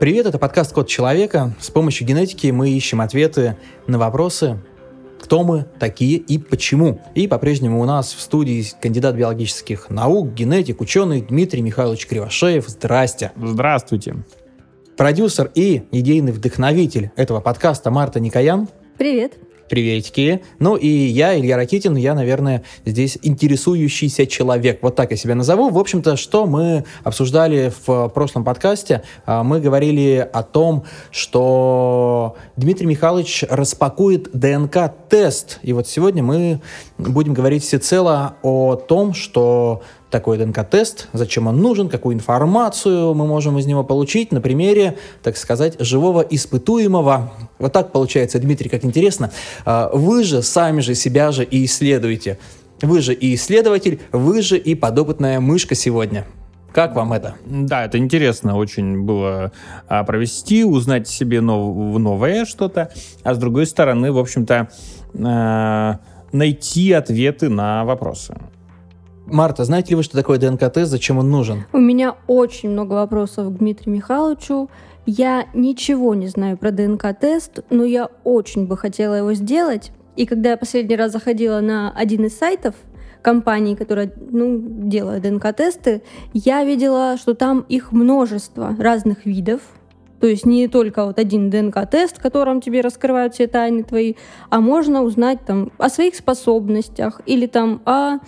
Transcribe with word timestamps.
Привет, 0.00 0.24
это 0.24 0.38
подкаст 0.38 0.72
«Код 0.72 0.88
человека». 0.88 1.54
С 1.60 1.68
помощью 1.68 2.06
генетики 2.06 2.46
мы 2.46 2.70
ищем 2.70 3.02
ответы 3.02 3.58
на 3.86 3.98
вопросы, 3.98 4.58
кто 5.20 5.44
мы 5.44 5.66
такие 5.78 6.16
и 6.16 6.38
почему. 6.38 7.02
И 7.14 7.28
по-прежнему 7.28 7.82
у 7.82 7.84
нас 7.84 8.14
в 8.14 8.20
студии 8.22 8.64
кандидат 8.80 9.14
биологических 9.14 9.90
наук, 9.90 10.32
генетик, 10.32 10.80
ученый 10.80 11.20
Дмитрий 11.20 11.60
Михайлович 11.60 12.06
Кривошеев. 12.06 12.66
Здрасте. 12.66 13.32
Здравствуйте. 13.36 14.24
Продюсер 14.96 15.50
и 15.54 15.82
идейный 15.92 16.32
вдохновитель 16.32 17.10
этого 17.16 17.42
подкаста 17.42 17.90
Марта 17.90 18.20
Никоян. 18.20 18.68
Привет. 18.96 19.34
Приветики. 19.70 20.42
Ну 20.58 20.74
и 20.74 20.88
я, 20.88 21.38
Илья 21.38 21.56
Ракитин, 21.56 21.94
я, 21.94 22.14
наверное, 22.14 22.64
здесь 22.84 23.18
интересующийся 23.22 24.26
человек. 24.26 24.80
Вот 24.82 24.96
так 24.96 25.12
я 25.12 25.16
себя 25.16 25.36
назову. 25.36 25.70
В 25.70 25.78
общем-то, 25.78 26.16
что 26.16 26.44
мы 26.44 26.84
обсуждали 27.04 27.72
в 27.86 28.08
прошлом 28.08 28.42
подкасте? 28.44 29.04
А, 29.26 29.44
мы 29.44 29.60
говорили 29.60 30.28
о 30.32 30.42
том, 30.42 30.84
что 31.12 32.34
Дмитрий 32.56 32.86
Михайлович 32.86 33.44
распакует 33.48 34.32
ДНК-тест. 34.32 35.60
И 35.62 35.72
вот 35.72 35.86
сегодня 35.86 36.24
мы 36.24 36.60
будем 36.98 37.32
говорить 37.32 37.62
всецело 37.62 38.34
о 38.42 38.74
том, 38.74 39.14
что 39.14 39.82
такой 40.10 40.38
ДНК-тест, 40.38 41.08
зачем 41.12 41.46
он 41.46 41.60
нужен, 41.60 41.88
какую 41.88 42.14
информацию 42.14 43.14
мы 43.14 43.26
можем 43.26 43.58
из 43.58 43.66
него 43.66 43.84
получить 43.84 44.32
на 44.32 44.40
примере, 44.40 44.98
так 45.22 45.36
сказать, 45.36 45.76
живого 45.78 46.20
испытуемого. 46.20 47.32
Вот 47.58 47.72
так 47.72 47.92
получается, 47.92 48.38
Дмитрий, 48.38 48.68
как 48.68 48.84
интересно. 48.84 49.30
А, 49.64 49.90
вы 49.92 50.24
же 50.24 50.42
сами 50.42 50.80
же 50.80 50.94
себя 50.94 51.32
же 51.32 51.44
и 51.44 51.64
исследуете. 51.64 52.38
Вы 52.82 53.00
же 53.02 53.14
и 53.14 53.34
исследователь, 53.34 54.00
вы 54.10 54.42
же 54.42 54.56
и 54.58 54.74
подопытная 54.74 55.40
мышка 55.40 55.74
сегодня. 55.74 56.26
Как 56.72 56.94
вам 56.94 57.12
это? 57.12 57.34
Да, 57.46 57.84
это 57.84 57.98
интересно 57.98 58.56
очень 58.56 59.02
было 59.02 59.52
а, 59.88 60.04
провести, 60.04 60.64
узнать 60.64 61.08
себе 61.08 61.40
нов, 61.40 61.98
новое 61.98 62.44
что-то, 62.44 62.90
а 63.22 63.34
с 63.34 63.38
другой 63.38 63.66
стороны, 63.66 64.12
в 64.12 64.18
общем-то, 64.18 64.68
а, 65.24 65.98
найти 66.32 66.92
ответы 66.92 67.48
на 67.48 67.84
вопросы. 67.84 68.36
Марта, 69.32 69.64
знаете 69.64 69.90
ли 69.90 69.96
вы, 69.96 70.02
что 70.02 70.16
такое 70.16 70.38
ДНК-тест, 70.38 70.90
зачем 70.90 71.18
он 71.18 71.30
нужен? 71.30 71.64
У 71.72 71.78
меня 71.78 72.16
очень 72.26 72.70
много 72.70 72.94
вопросов 72.94 73.48
к 73.48 73.58
Дмитрию 73.58 73.94
Михайловичу. 73.94 74.68
Я 75.06 75.46
ничего 75.54 76.14
не 76.14 76.26
знаю 76.26 76.56
про 76.58 76.72
ДНК-тест, 76.72 77.60
но 77.70 77.84
я 77.84 78.08
очень 78.24 78.66
бы 78.66 78.76
хотела 78.76 79.14
его 79.14 79.32
сделать. 79.34 79.92
И 80.16 80.26
когда 80.26 80.50
я 80.50 80.56
последний 80.56 80.96
раз 80.96 81.12
заходила 81.12 81.60
на 81.60 81.92
один 81.92 82.24
из 82.24 82.36
сайтов 82.36 82.74
компании, 83.22 83.76
которая 83.76 84.12
ну, 84.30 84.60
делает 84.60 85.22
ДНК-тесты, 85.22 86.02
я 86.32 86.64
видела, 86.64 87.16
что 87.16 87.34
там 87.34 87.60
их 87.68 87.92
множество 87.92 88.74
разных 88.78 89.26
видов. 89.26 89.60
То 90.20 90.26
есть 90.26 90.44
не 90.44 90.68
только 90.68 91.06
вот 91.06 91.18
один 91.18 91.50
ДНК-тест, 91.50 92.18
в 92.18 92.22
котором 92.22 92.60
тебе 92.60 92.82
раскрывают 92.82 93.34
все 93.34 93.46
тайны 93.46 93.84
твои, 93.84 94.14
а 94.50 94.60
можно 94.60 95.02
узнать 95.02 95.44
там 95.46 95.70
о 95.78 95.88
своих 95.88 96.14
способностях 96.14 97.22
или 97.24 97.46
там 97.46 97.80
о 97.86 98.18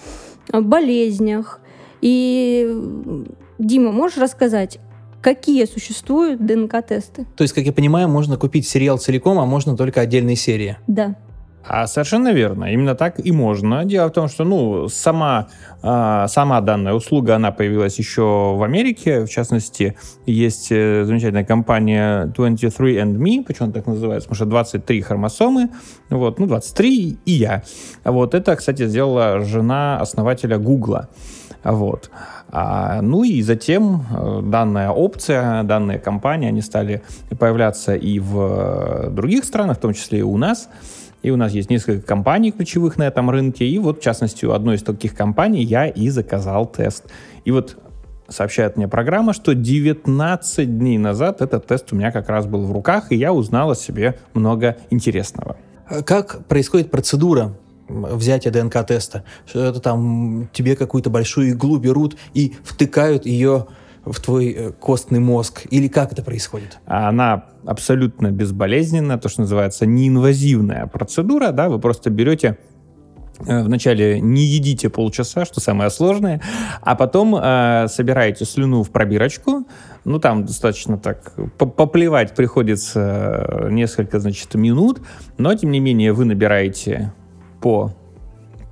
болезнях. 0.51 1.61
И, 2.01 3.25
Дима, 3.59 3.93
можешь 3.93 4.19
рассказать, 4.19 4.79
какие 5.21 5.65
существуют 5.67 6.45
ДНК-тесты? 6.45 7.27
То 7.37 7.43
есть, 7.43 7.55
как 7.55 7.65
я 7.65 7.73
понимаю, 7.73 8.09
можно 8.09 8.37
купить 8.37 8.67
сериал 8.67 8.99
целиком, 8.99 9.39
а 9.39 9.47
можно 9.47 9.77
только 9.77 10.01
отдельные 10.01 10.37
серии? 10.37 10.77
Да. 10.87 11.17
А 11.67 11.87
совершенно 11.87 12.33
верно, 12.33 12.73
именно 12.73 12.95
так 12.95 13.25
и 13.25 13.31
можно. 13.33 13.85
Дело 13.85 14.09
в 14.09 14.13
том, 14.13 14.29
что 14.29 14.45
ну, 14.45 14.89
сама, 14.89 15.49
э, 15.83 16.27
сама 16.29 16.61
данная 16.61 16.93
услуга, 16.93 17.37
она 17.37 17.53
появилась 17.53 17.99
еще 17.99 18.55
в 18.57 18.63
Америке, 18.65 19.25
в 19.25 19.29
частности, 19.29 19.97
есть 20.27 20.73
э, 20.73 21.05
замечательная 21.05 21.45
компания 21.45 22.27
23andMe, 22.37 23.45
почему 23.45 23.67
она 23.67 23.73
так 23.73 23.87
называется, 23.87 24.29
потому 24.29 24.37
что 24.37 24.47
23 24.47 25.01
хромосомы, 25.03 25.71
вот, 26.11 26.39
ну 26.41 26.47
23 26.47 27.19
и 27.25 27.33
я. 27.33 27.63
Вот, 28.05 28.35
это, 28.35 28.57
кстати, 28.57 28.87
сделала 28.87 29.41
жена 29.41 30.01
основателя 30.01 30.59
Гугла. 30.59 31.09
Вот. 31.65 32.11
А, 32.51 33.01
ну 33.03 33.23
и 33.23 33.41
затем 33.41 34.05
э, 34.11 34.41
данная 34.43 34.91
опция, 34.91 35.63
данная 35.63 35.99
компания, 35.99 36.49
они 36.49 36.61
стали 36.61 37.03
появляться 37.39 37.95
и 37.95 38.19
в 38.19 39.07
э, 39.07 39.11
других 39.11 39.45
странах, 39.45 39.79
в 39.79 39.81
том 39.81 39.95
числе 39.95 40.19
и 40.19 40.23
у 40.23 40.37
нас. 40.37 40.69
И 41.23 41.31
у 41.31 41.37
нас 41.37 41.53
есть 41.53 41.71
несколько 41.71 42.07
компаний 42.07 42.51
ключевых 42.51 42.97
на 42.99 43.05
этом 43.05 43.31
рынке. 43.31 43.67
И 43.67 43.79
вот, 43.79 44.01
в 44.01 44.03
частности, 44.03 44.45
у 44.45 44.53
одной 44.53 44.77
из 44.77 44.83
таких 44.83 45.15
компаний 45.15 45.63
я 45.63 45.87
и 45.87 46.09
заказал 46.09 46.67
тест. 46.67 47.05
И 47.45 47.51
вот 47.51 47.77
сообщает 48.29 48.77
мне 48.77 48.89
программа, 48.89 49.33
что 49.33 49.55
19 49.55 50.79
дней 50.79 50.99
назад 50.99 51.41
этот 51.43 51.67
тест 51.67 51.93
у 51.93 51.97
меня 51.97 52.11
как 52.11 52.29
раз 52.29 52.47
был 52.47 52.65
в 52.65 52.73
руках, 52.73 53.13
и 53.13 53.17
я 53.17 53.33
узнал 53.33 53.71
о 53.71 53.77
себе 53.77 54.19
много 54.35 54.79
интересного. 54.91 55.57
Как 56.05 56.47
происходит 56.47 56.91
процедура 56.91 57.55
взятия 57.89 58.51
ДНК-теста? 58.51 59.25
Что 59.47 59.65
это 59.65 59.81
там 59.81 60.49
тебе 60.53 60.77
какую-то 60.77 61.11
большую 61.11 61.51
иглу 61.51 61.79
берут 61.79 62.17
и 62.33 62.55
втыкают 62.65 63.27
ее 63.27 63.67
в 64.05 64.21
твой 64.21 64.51
э, 64.51 64.73
костный 64.73 65.21
мозг? 65.21 65.67
Или 65.71 65.89
как 65.89 66.13
это 66.13 66.23
происходит? 66.23 66.79
Она 66.87 67.47
абсолютно 67.65 68.31
безболезненная, 68.31 69.19
то, 69.19 69.29
что 69.29 69.43
называется 69.43 69.87
неинвазивная 69.87 70.87
процедура, 70.87 71.51
да, 71.53 71.69
вы 71.69 71.79
просто 71.79 72.11
берете 72.11 72.59
э, 73.47 73.63
Вначале 73.63 74.21
не 74.21 74.43
едите 74.43 74.89
полчаса, 74.89 75.45
что 75.45 75.61
самое 75.61 75.91
сложное, 75.91 76.41
а 76.81 76.95
потом 76.97 77.37
э, 77.37 77.87
собираете 77.89 78.45
слюну 78.45 78.83
в 78.83 78.91
пробирочку. 78.91 79.67
Ну, 80.05 80.19
там 80.19 80.45
достаточно 80.45 80.99
так 80.99 81.35
поплевать 81.59 82.35
приходится 82.35 83.47
э, 83.49 83.71
несколько, 83.71 84.19
значит, 84.19 84.55
минут, 84.55 85.01
но, 85.39 85.55
тем 85.55 85.71
не 85.71 85.81
менее, 85.81 86.13
вы 86.13 86.25
набираете 86.25 87.13
по 87.61 87.93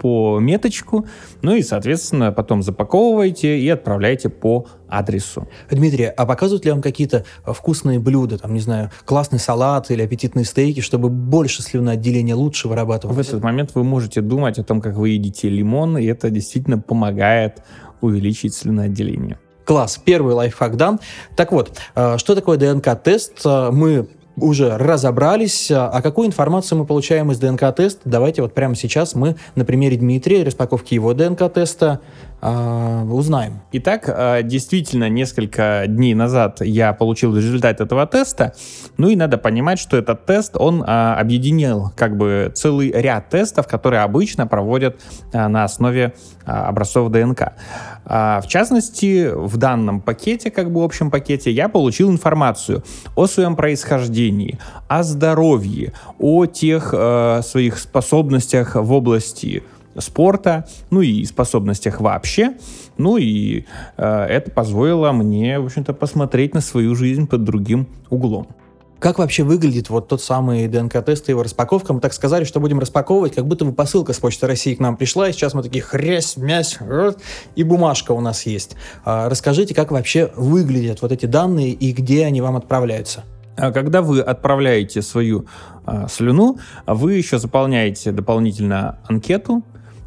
по 0.01 0.39
меточку, 0.41 1.07
ну 1.43 1.55
и, 1.55 1.63
соответственно, 1.63 2.33
потом 2.33 2.63
запаковываете 2.63 3.59
и 3.59 3.69
отправляете 3.69 4.31
по 4.31 4.67
адресу. 4.89 5.47
Дмитрий, 5.71 6.07
а 6.07 6.27
показывают 6.27 6.65
ли 6.65 6.71
вам 6.71 6.81
какие-то 6.81 7.25
вкусные 7.45 7.99
блюда, 8.01 8.39
там, 8.39 8.55
не 8.55 8.61
знаю, 8.61 8.91
классный 9.05 9.39
салат 9.39 9.91
или 9.91 10.03
аппетитные 10.03 10.45
стейки, 10.45 10.81
чтобы 10.81 11.11
больше 11.11 11.63
слюноотделения 11.63 12.35
лучше 12.35 12.67
вырабатывалось? 12.67 13.27
В 13.27 13.29
этот 13.29 13.43
момент 13.43 13.73
вы 13.75 13.85
можете 13.85 14.23
думать 14.23 14.59
о 14.59 14.65
том, 14.65 14.81
как 14.81 14.95
вы 14.95 15.11
едите 15.11 15.49
лимон, 15.49 15.99
и 15.99 16.07
это 16.07 16.31
действительно 16.31 16.79
помогает 16.79 17.63
увеличить 18.01 18.55
слюноотделение. 18.55 19.39
Класс, 19.67 20.01
первый 20.03 20.35
лайфхак 20.35 20.77
дан. 20.77 20.99
Так 21.37 21.53
вот, 21.53 21.79
э, 21.95 22.17
что 22.19 22.35
такое 22.35 22.57
ДНК-тест? 22.59 23.43
Э, 23.45 23.71
мы 23.71 24.09
уже 24.41 24.77
разобрались. 24.77 25.71
А 25.71 26.01
какую 26.03 26.29
информацию 26.29 26.79
мы 26.79 26.85
получаем 26.85 27.31
из 27.31 27.39
ДНК-теста? 27.39 28.01
Давайте 28.05 28.43
вот 28.43 28.55
прямо 28.55 28.75
сейчас 28.75 29.15
мы 29.15 29.37
на 29.55 29.65
примере 29.65 29.97
Дмитрия, 29.97 30.45
распаковки 30.45 30.95
его 30.95 31.15
ДНК-теста, 31.15 32.01
э, 32.41 33.05
узнаем. 33.05 33.61
Итак, 33.73 34.05
э, 34.07 34.43
действительно, 34.43 35.09
несколько 35.09 35.85
дней 35.87 36.15
назад 36.15 36.61
я 36.61 36.93
получил 36.93 37.37
результат 37.37 37.81
этого 37.81 38.07
теста. 38.07 38.55
Ну 38.97 39.09
и 39.09 39.17
надо 39.17 39.39
понимать, 39.39 39.79
что 39.79 39.97
этот 39.97 40.27
тест, 40.27 40.57
он 40.57 40.83
э, 40.83 40.87
объединил 40.87 41.93
как 41.97 42.17
бы 42.17 42.53
целый 42.55 42.91
ряд 42.91 43.29
тестов, 43.29 43.67
которые 43.67 44.03
обычно 44.03 44.47
проводят 44.47 45.01
на 45.33 45.65
основе 45.65 46.15
образцов 46.45 47.11
ДНК. 47.11 47.53
В 48.05 48.45
частности, 48.49 49.31
в 49.33 49.57
данном 49.57 50.01
пакете, 50.01 50.51
как 50.51 50.73
бы 50.73 50.83
общем 50.83 51.11
пакете, 51.11 51.51
я 51.51 51.69
получил 51.69 52.11
информацию 52.11 52.83
о 53.15 53.27
своем 53.27 53.57
происхождении, 53.57 54.59
о 54.89 55.03
здоровье, 55.03 55.93
о 56.19 56.47
тех 56.47 56.89
своих 57.43 57.79
способностях 57.79 58.75
в 58.75 58.93
области 58.93 59.63
спорта, 60.01 60.67
ну 60.91 61.01
и 61.01 61.25
способностях 61.25 62.01
вообще. 62.01 62.55
Ну 62.99 63.17
и 63.17 63.65
э, 63.97 64.27
это 64.29 64.51
позволило 64.51 65.13
мне, 65.13 65.59
в 65.59 65.67
общем-то, 65.67 65.93
посмотреть 65.95 66.55
на 66.55 66.61
свою 66.61 66.95
жизнь 66.95 67.27
под 67.27 67.45
другим 67.45 67.89
углом. 68.11 68.49
Как 69.01 69.19
вообще 69.19 69.45
выглядит 69.45 69.89
вот 69.89 70.09
тот 70.09 70.21
самый 70.21 70.69
ДНК-тест 70.69 71.31
и 71.31 71.33
его 71.33 71.43
распаковка? 71.43 71.95
Мы 71.95 72.01
так 72.01 72.13
сказали, 72.13 72.45
что 72.45 72.61
будем 72.61 72.81
распаковывать, 72.81 73.35
как 73.35 73.47
будто 73.47 73.65
бы 73.65 73.73
посылка 73.73 74.13
с 74.13 74.19
Почты 74.19 74.47
России 74.47 74.75
к 74.75 74.79
нам 74.79 74.99
пришла, 74.99 75.31
и 75.31 75.33
сейчас 75.33 75.55
мы 75.55 75.63
такие 75.63 75.83
хрясь, 75.83 76.37
мясь, 76.37 76.79
и 77.57 77.63
бумажка 77.63 78.13
у 78.13 78.21
нас 78.21 78.45
есть. 78.45 78.77
А, 79.07 79.31
расскажите, 79.31 79.75
как 79.75 79.91
вообще 79.91 80.31
выглядят 80.37 81.01
вот 81.01 81.13
эти 81.13 81.25
данные 81.25 81.71
и 81.71 81.93
где 81.93 82.27
они 82.27 82.43
вам 82.43 82.57
отправляются? 82.57 83.25
А 83.57 83.73
когда 83.73 84.03
вы 84.03 84.21
отправляете 84.21 85.01
свою 85.01 85.47
а, 85.87 86.07
слюну, 86.07 86.59
вы 86.87 87.15
еще 87.15 87.39
заполняете 87.39 88.13
дополнительно 88.13 88.99
анкету, 89.09 89.63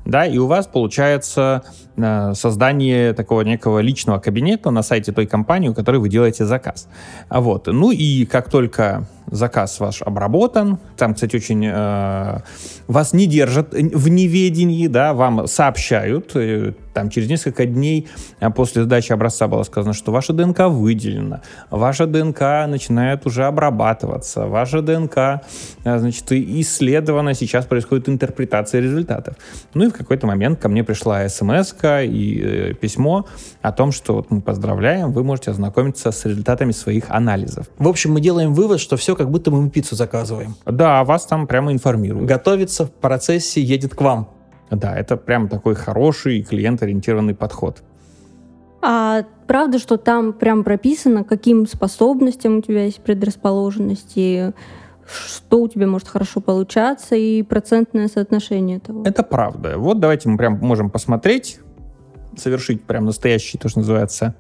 да, 0.05 0.25
и 0.25 0.37
у 0.37 0.47
вас 0.47 0.67
получается 0.67 1.63
э, 1.95 2.33
создание 2.33 3.13
такого 3.13 3.41
некого 3.41 3.79
личного 3.79 4.19
кабинета 4.19 4.71
на 4.71 4.83
сайте 4.83 5.11
той 5.11 5.25
компании, 5.25 5.69
у 5.69 5.73
которой 5.73 5.97
вы 5.97 6.09
делаете 6.09 6.45
заказ. 6.45 6.87
Вот, 7.29 7.67
ну 7.67 7.91
и 7.91 8.25
как 8.25 8.49
только 8.49 9.07
заказ 9.33 9.79
ваш 9.79 10.01
обработан. 10.01 10.79
Там, 10.97 11.13
кстати, 11.15 11.35
очень 11.35 11.65
э, 11.65 12.39
вас 12.87 13.13
не 13.13 13.25
держат 13.25 13.73
в 13.73 14.07
неведении, 14.09 14.87
да, 14.87 15.13
вам 15.13 15.47
сообщают. 15.47 16.35
Э, 16.35 16.73
там 16.93 17.09
через 17.09 17.29
несколько 17.29 17.65
дней 17.65 18.07
а, 18.39 18.51
после 18.51 18.83
сдачи 18.83 19.11
образца 19.11 19.47
было 19.47 19.63
сказано, 19.63 19.93
что 19.93 20.11
ваша 20.11 20.33
ДНК 20.33 20.67
выделена, 20.67 21.41
ваша 21.69 22.05
ДНК 22.05 22.41
начинает 22.67 23.25
уже 23.25 23.45
обрабатываться, 23.45 24.45
ваша 24.45 24.81
ДНК, 24.81 25.17
а, 25.17 25.41
значит, 25.83 26.31
исследована, 26.31 27.33
сейчас 27.33 27.65
происходит 27.65 28.09
интерпретация 28.09 28.81
результатов. 28.81 29.35
Ну 29.73 29.85
и 29.85 29.89
в 29.89 29.93
какой-то 29.93 30.27
момент 30.27 30.59
ко 30.59 30.69
мне 30.69 30.83
пришла 30.83 31.27
смс 31.27 31.73
и 31.83 32.41
э, 32.43 32.73
письмо 32.75 33.25
о 33.61 33.71
том, 33.71 33.91
что 33.91 34.15
вот 34.15 34.29
мы 34.29 34.41
поздравляем, 34.41 35.11
вы 35.11 35.23
можете 35.23 35.51
ознакомиться 35.51 36.11
с 36.11 36.25
результатами 36.25 36.71
своих 36.71 37.05
анализов. 37.09 37.67
В 37.79 37.87
общем, 37.87 38.13
мы 38.13 38.21
делаем 38.21 38.53
вывод, 38.53 38.79
что 38.79 38.97
все 38.97 39.15
как 39.23 39.31
будто 39.31 39.51
мы 39.51 39.69
пиццу 39.69 39.95
заказываем. 39.95 40.55
Да, 40.65 41.01
вас 41.05 41.25
там 41.25 41.47
прямо 41.47 41.71
информируют. 41.71 42.27
Готовится 42.27 42.85
в 42.85 42.91
процессе, 42.91 43.61
едет 43.61 43.95
к 43.95 44.01
вам. 44.01 44.27
Да, 44.69 44.93
это 44.97 45.15
прям 45.15 45.47
такой 45.47 45.75
хороший 45.75 46.43
клиент-ориентированный 46.43 47.33
подход. 47.33 47.83
А 48.81 49.23
правда, 49.47 49.79
что 49.79 49.95
там 49.95 50.33
прям 50.33 50.65
прописано, 50.65 51.23
каким 51.23 51.67
способностям 51.67 52.57
у 52.57 52.61
тебя 52.61 52.83
есть 52.83 52.99
предрасположенности, 52.99 54.53
что 55.07 55.61
у 55.61 55.69
тебя 55.69 55.87
может 55.87 56.09
хорошо 56.09 56.41
получаться 56.41 57.15
и 57.15 57.43
процентное 57.43 58.09
соотношение 58.09 58.77
этого? 58.77 59.07
Это 59.07 59.23
правда. 59.23 59.77
Вот 59.77 60.01
давайте 60.01 60.27
мы 60.27 60.37
прям 60.37 60.57
можем 60.59 60.89
посмотреть, 60.89 61.61
совершить 62.35 62.83
прям 62.83 63.05
настоящий, 63.05 63.57
то, 63.57 63.69
что 63.69 63.79
называется, 63.79 64.35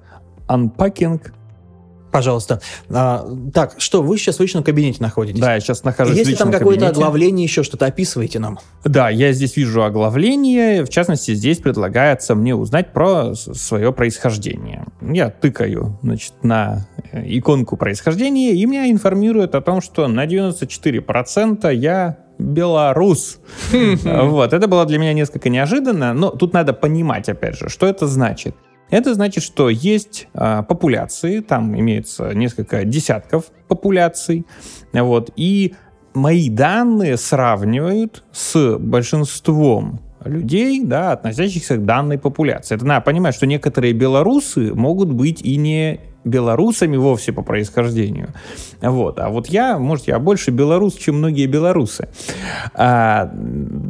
unpacking 0.49 1.21
Пожалуйста. 2.13 2.61
А, 2.91 3.27
так, 3.55 3.73
что, 3.79 4.03
вы 4.03 4.19
сейчас 4.19 4.37
в 4.37 4.39
личном 4.39 4.63
кабинете 4.63 5.01
находитесь? 5.01 5.39
Да, 5.39 5.55
я 5.55 5.59
сейчас 5.59 5.83
нахожусь 5.83 6.15
Если 6.15 6.29
в 6.29 6.31
личном 6.33 6.51
там 6.51 6.59
какое-то 6.59 6.89
оглавление, 6.89 7.43
еще 7.43 7.63
что-то, 7.63 7.87
описывайте 7.87 8.37
нам. 8.37 8.59
Да, 8.85 9.09
я 9.09 9.33
здесь 9.33 9.57
вижу 9.57 9.83
оглавление. 9.83 10.85
В 10.85 10.89
частности, 10.89 11.33
здесь 11.33 11.57
предлагается 11.57 12.35
мне 12.35 12.53
узнать 12.53 12.93
про 12.93 13.33
свое 13.33 13.91
происхождение. 13.91 14.85
Я 15.01 15.31
тыкаю, 15.31 15.97
значит, 16.03 16.33
на 16.43 16.85
э, 17.11 17.23
иконку 17.25 17.77
происхождения, 17.77 18.51
и 18.51 18.63
меня 18.67 18.91
информируют 18.91 19.55
о 19.55 19.61
том, 19.61 19.81
что 19.81 20.07
на 20.07 20.27
94% 20.27 21.73
я 21.73 22.19
белорус. 22.37 23.39
Вот, 24.03 24.53
это 24.53 24.67
было 24.67 24.85
для 24.85 24.99
меня 24.99 25.13
несколько 25.13 25.49
неожиданно, 25.49 26.13
но 26.13 26.29
тут 26.29 26.53
надо 26.53 26.73
понимать, 26.73 27.27
опять 27.27 27.57
же, 27.57 27.69
что 27.69 27.87
это 27.87 28.05
значит. 28.05 28.55
Это 28.89 29.13
значит, 29.13 29.43
что 29.43 29.69
есть 29.69 30.27
э, 30.33 30.63
популяции, 30.67 31.39
там 31.39 31.77
имеется 31.79 32.33
несколько 32.33 32.83
десятков 32.85 33.45
популяций, 33.67 34.45
вот, 34.91 35.31
и 35.35 35.73
мои 36.13 36.49
данные 36.49 37.17
сравнивают 37.17 38.23
с 38.31 38.77
большинством 38.77 39.99
людей, 40.23 40.83
да, 40.83 41.11
относящихся 41.11 41.77
к 41.77 41.85
данной 41.85 42.17
популяции. 42.17 42.75
Это 42.75 42.85
надо 42.85 43.03
понимать, 43.03 43.35
что 43.35 43.45
некоторые 43.45 43.93
белорусы 43.93 44.73
могут 44.73 45.11
быть 45.11 45.41
и 45.41 45.57
не 45.57 45.99
белорусами 46.23 46.97
вовсе 46.97 47.31
по 47.31 47.41
происхождению. 47.41 48.29
Вот. 48.81 49.19
А 49.19 49.29
вот 49.29 49.47
я, 49.47 49.77
может, 49.77 50.07
я 50.07 50.19
больше 50.19 50.51
белорус, 50.51 50.95
чем 50.95 51.17
многие 51.17 51.45
белорусы. 51.45 52.09
А, 52.73 53.31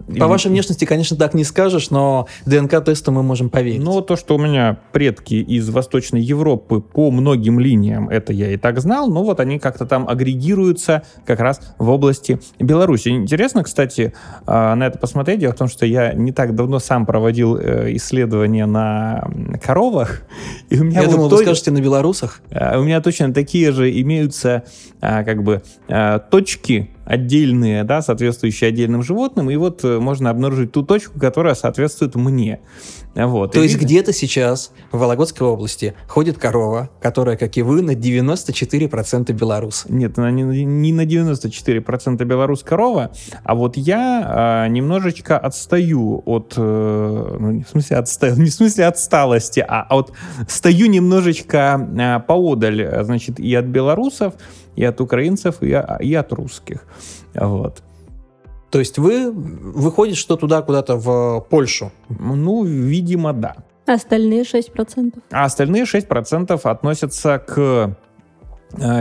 по 0.08 0.14
и... 0.14 0.20
вашей 0.20 0.50
внешности, 0.50 0.86
конечно, 0.86 1.18
так 1.18 1.34
не 1.34 1.44
скажешь, 1.44 1.90
но 1.90 2.28
ДНК-тесту 2.46 3.12
мы 3.12 3.24
можем 3.24 3.50
поверить. 3.50 3.82
Но 3.82 4.02
то, 4.02 4.16
что 4.16 4.36
у 4.36 4.38
меня 4.38 4.80
предки 4.92 5.36
из 5.36 5.70
Восточной 5.70 6.22
Европы 6.22 6.82
по 6.82 7.12
многим 7.12 7.60
линиям, 7.60 8.10
это 8.10 8.34
я 8.34 8.52
и 8.52 8.58
так 8.58 8.80
знал, 8.80 9.10
но 9.10 9.24
вот 9.24 9.40
они 9.40 9.60
как-то 9.60 9.86
там 9.86 10.08
агрегируются 10.08 11.04
как 11.26 11.40
раз 11.40 11.62
в 11.78 11.90
области 11.90 12.40
Беларуси. 12.60 13.10
Интересно, 13.10 13.64
кстати, 13.64 14.14
а, 14.46 14.76
на 14.76 14.88
это 14.88 15.00
посмотреть. 15.00 15.40
Дело 15.40 15.54
в 15.54 15.58
том, 15.58 15.68
что 15.68 15.86
я 15.86 16.14
не 16.14 16.32
так 16.32 16.56
давно 16.56 16.80
сам 16.80 17.06
проводил 17.06 17.58
э, 17.58 17.96
исследования 17.96 18.66
на 18.66 19.28
коровах. 19.64 20.22
И 20.70 20.80
у 20.80 20.84
меня 20.84 21.02
я 21.02 21.08
вот 21.08 21.16
думал, 21.16 21.30
то... 21.30 21.38
вы 21.38 21.44
скажете 21.44 21.72
на 21.72 21.82
белорусах 21.82 22.23
вопросах. 22.24 22.42
А, 22.52 22.80
у 22.80 22.84
меня 22.84 23.02
точно 23.02 23.34
такие 23.34 23.72
же 23.72 23.90
имеются 24.02 24.64
а, 25.02 25.24
как 25.24 25.44
бы 25.44 25.62
а, 25.88 26.20
точки 26.20 26.90
отдельные, 27.06 27.84
да, 27.84 28.02
соответствующие 28.02 28.70
отдельным 28.70 29.04
животным, 29.04 29.50
и 29.50 29.58
вот 29.58 29.84
э, 29.84 30.00
можно 30.00 30.30
обнаружить 30.30 30.72
ту 30.72 30.84
точку, 30.84 31.20
которая 31.20 31.54
соответствует 31.54 32.16
мне. 32.16 32.62
Вот. 33.16 33.52
То 33.52 33.62
есть 33.62 33.78
где-то 33.78 34.12
сейчас 34.12 34.72
в 34.92 34.98
Вологодской 34.98 35.48
области 35.48 35.94
ходит 36.08 36.38
корова, 36.40 36.90
которая, 37.00 37.38
как 37.38 37.58
и 37.58 37.62
вы, 37.62 37.82
на 37.82 37.92
94% 37.92 39.32
белорус. 39.34 39.86
Нет, 39.88 40.18
она 40.18 40.32
не, 40.32 40.66
не 40.66 40.94
на 40.94 41.06
94% 41.06 42.24
белорус 42.26 42.64
корова, 42.64 43.12
а 43.44 43.56
вот 43.56 43.78
я 43.78 44.66
э, 44.66 44.72
немножечко 44.72 45.38
отстаю 45.38 46.24
от, 46.26 46.54
э, 46.58 47.38
ну, 47.40 47.52
не 47.52 47.64
в 47.64 47.70
смысле 47.70 47.98
отстаю, 47.98 48.36
не 48.38 48.50
в 48.50 48.54
смысле 48.54 48.88
отсталости, 48.88 49.60
а, 49.60 49.86
а 49.88 49.96
вот 49.96 50.14
стою 50.48 50.88
немножечко 50.88 51.88
э, 51.96 52.20
поодаль, 52.28 53.04
значит, 53.04 53.40
и 53.40 53.54
от 53.54 53.66
белорусов, 53.66 54.34
и 54.76 54.84
от 54.84 55.00
украинцев, 55.02 55.62
и, 55.62 55.80
и 56.00 56.14
от 56.16 56.34
русских. 56.34 56.86
Вот. 57.36 57.84
То 58.74 58.80
есть 58.80 58.98
вы 58.98 59.30
выходит, 59.32 60.18
что 60.18 60.36
туда 60.36 60.64
куда-то 60.64 60.96
в 60.96 61.46
Польшу? 61.48 61.92
Ну, 62.10 62.64
видимо, 62.64 63.32
да. 63.32 63.58
Остальные 63.86 64.42
6%? 64.42 65.22
А 65.30 65.44
остальные 65.44 65.84
6% 65.84 66.60
относятся 66.64 67.38
к 67.38 67.96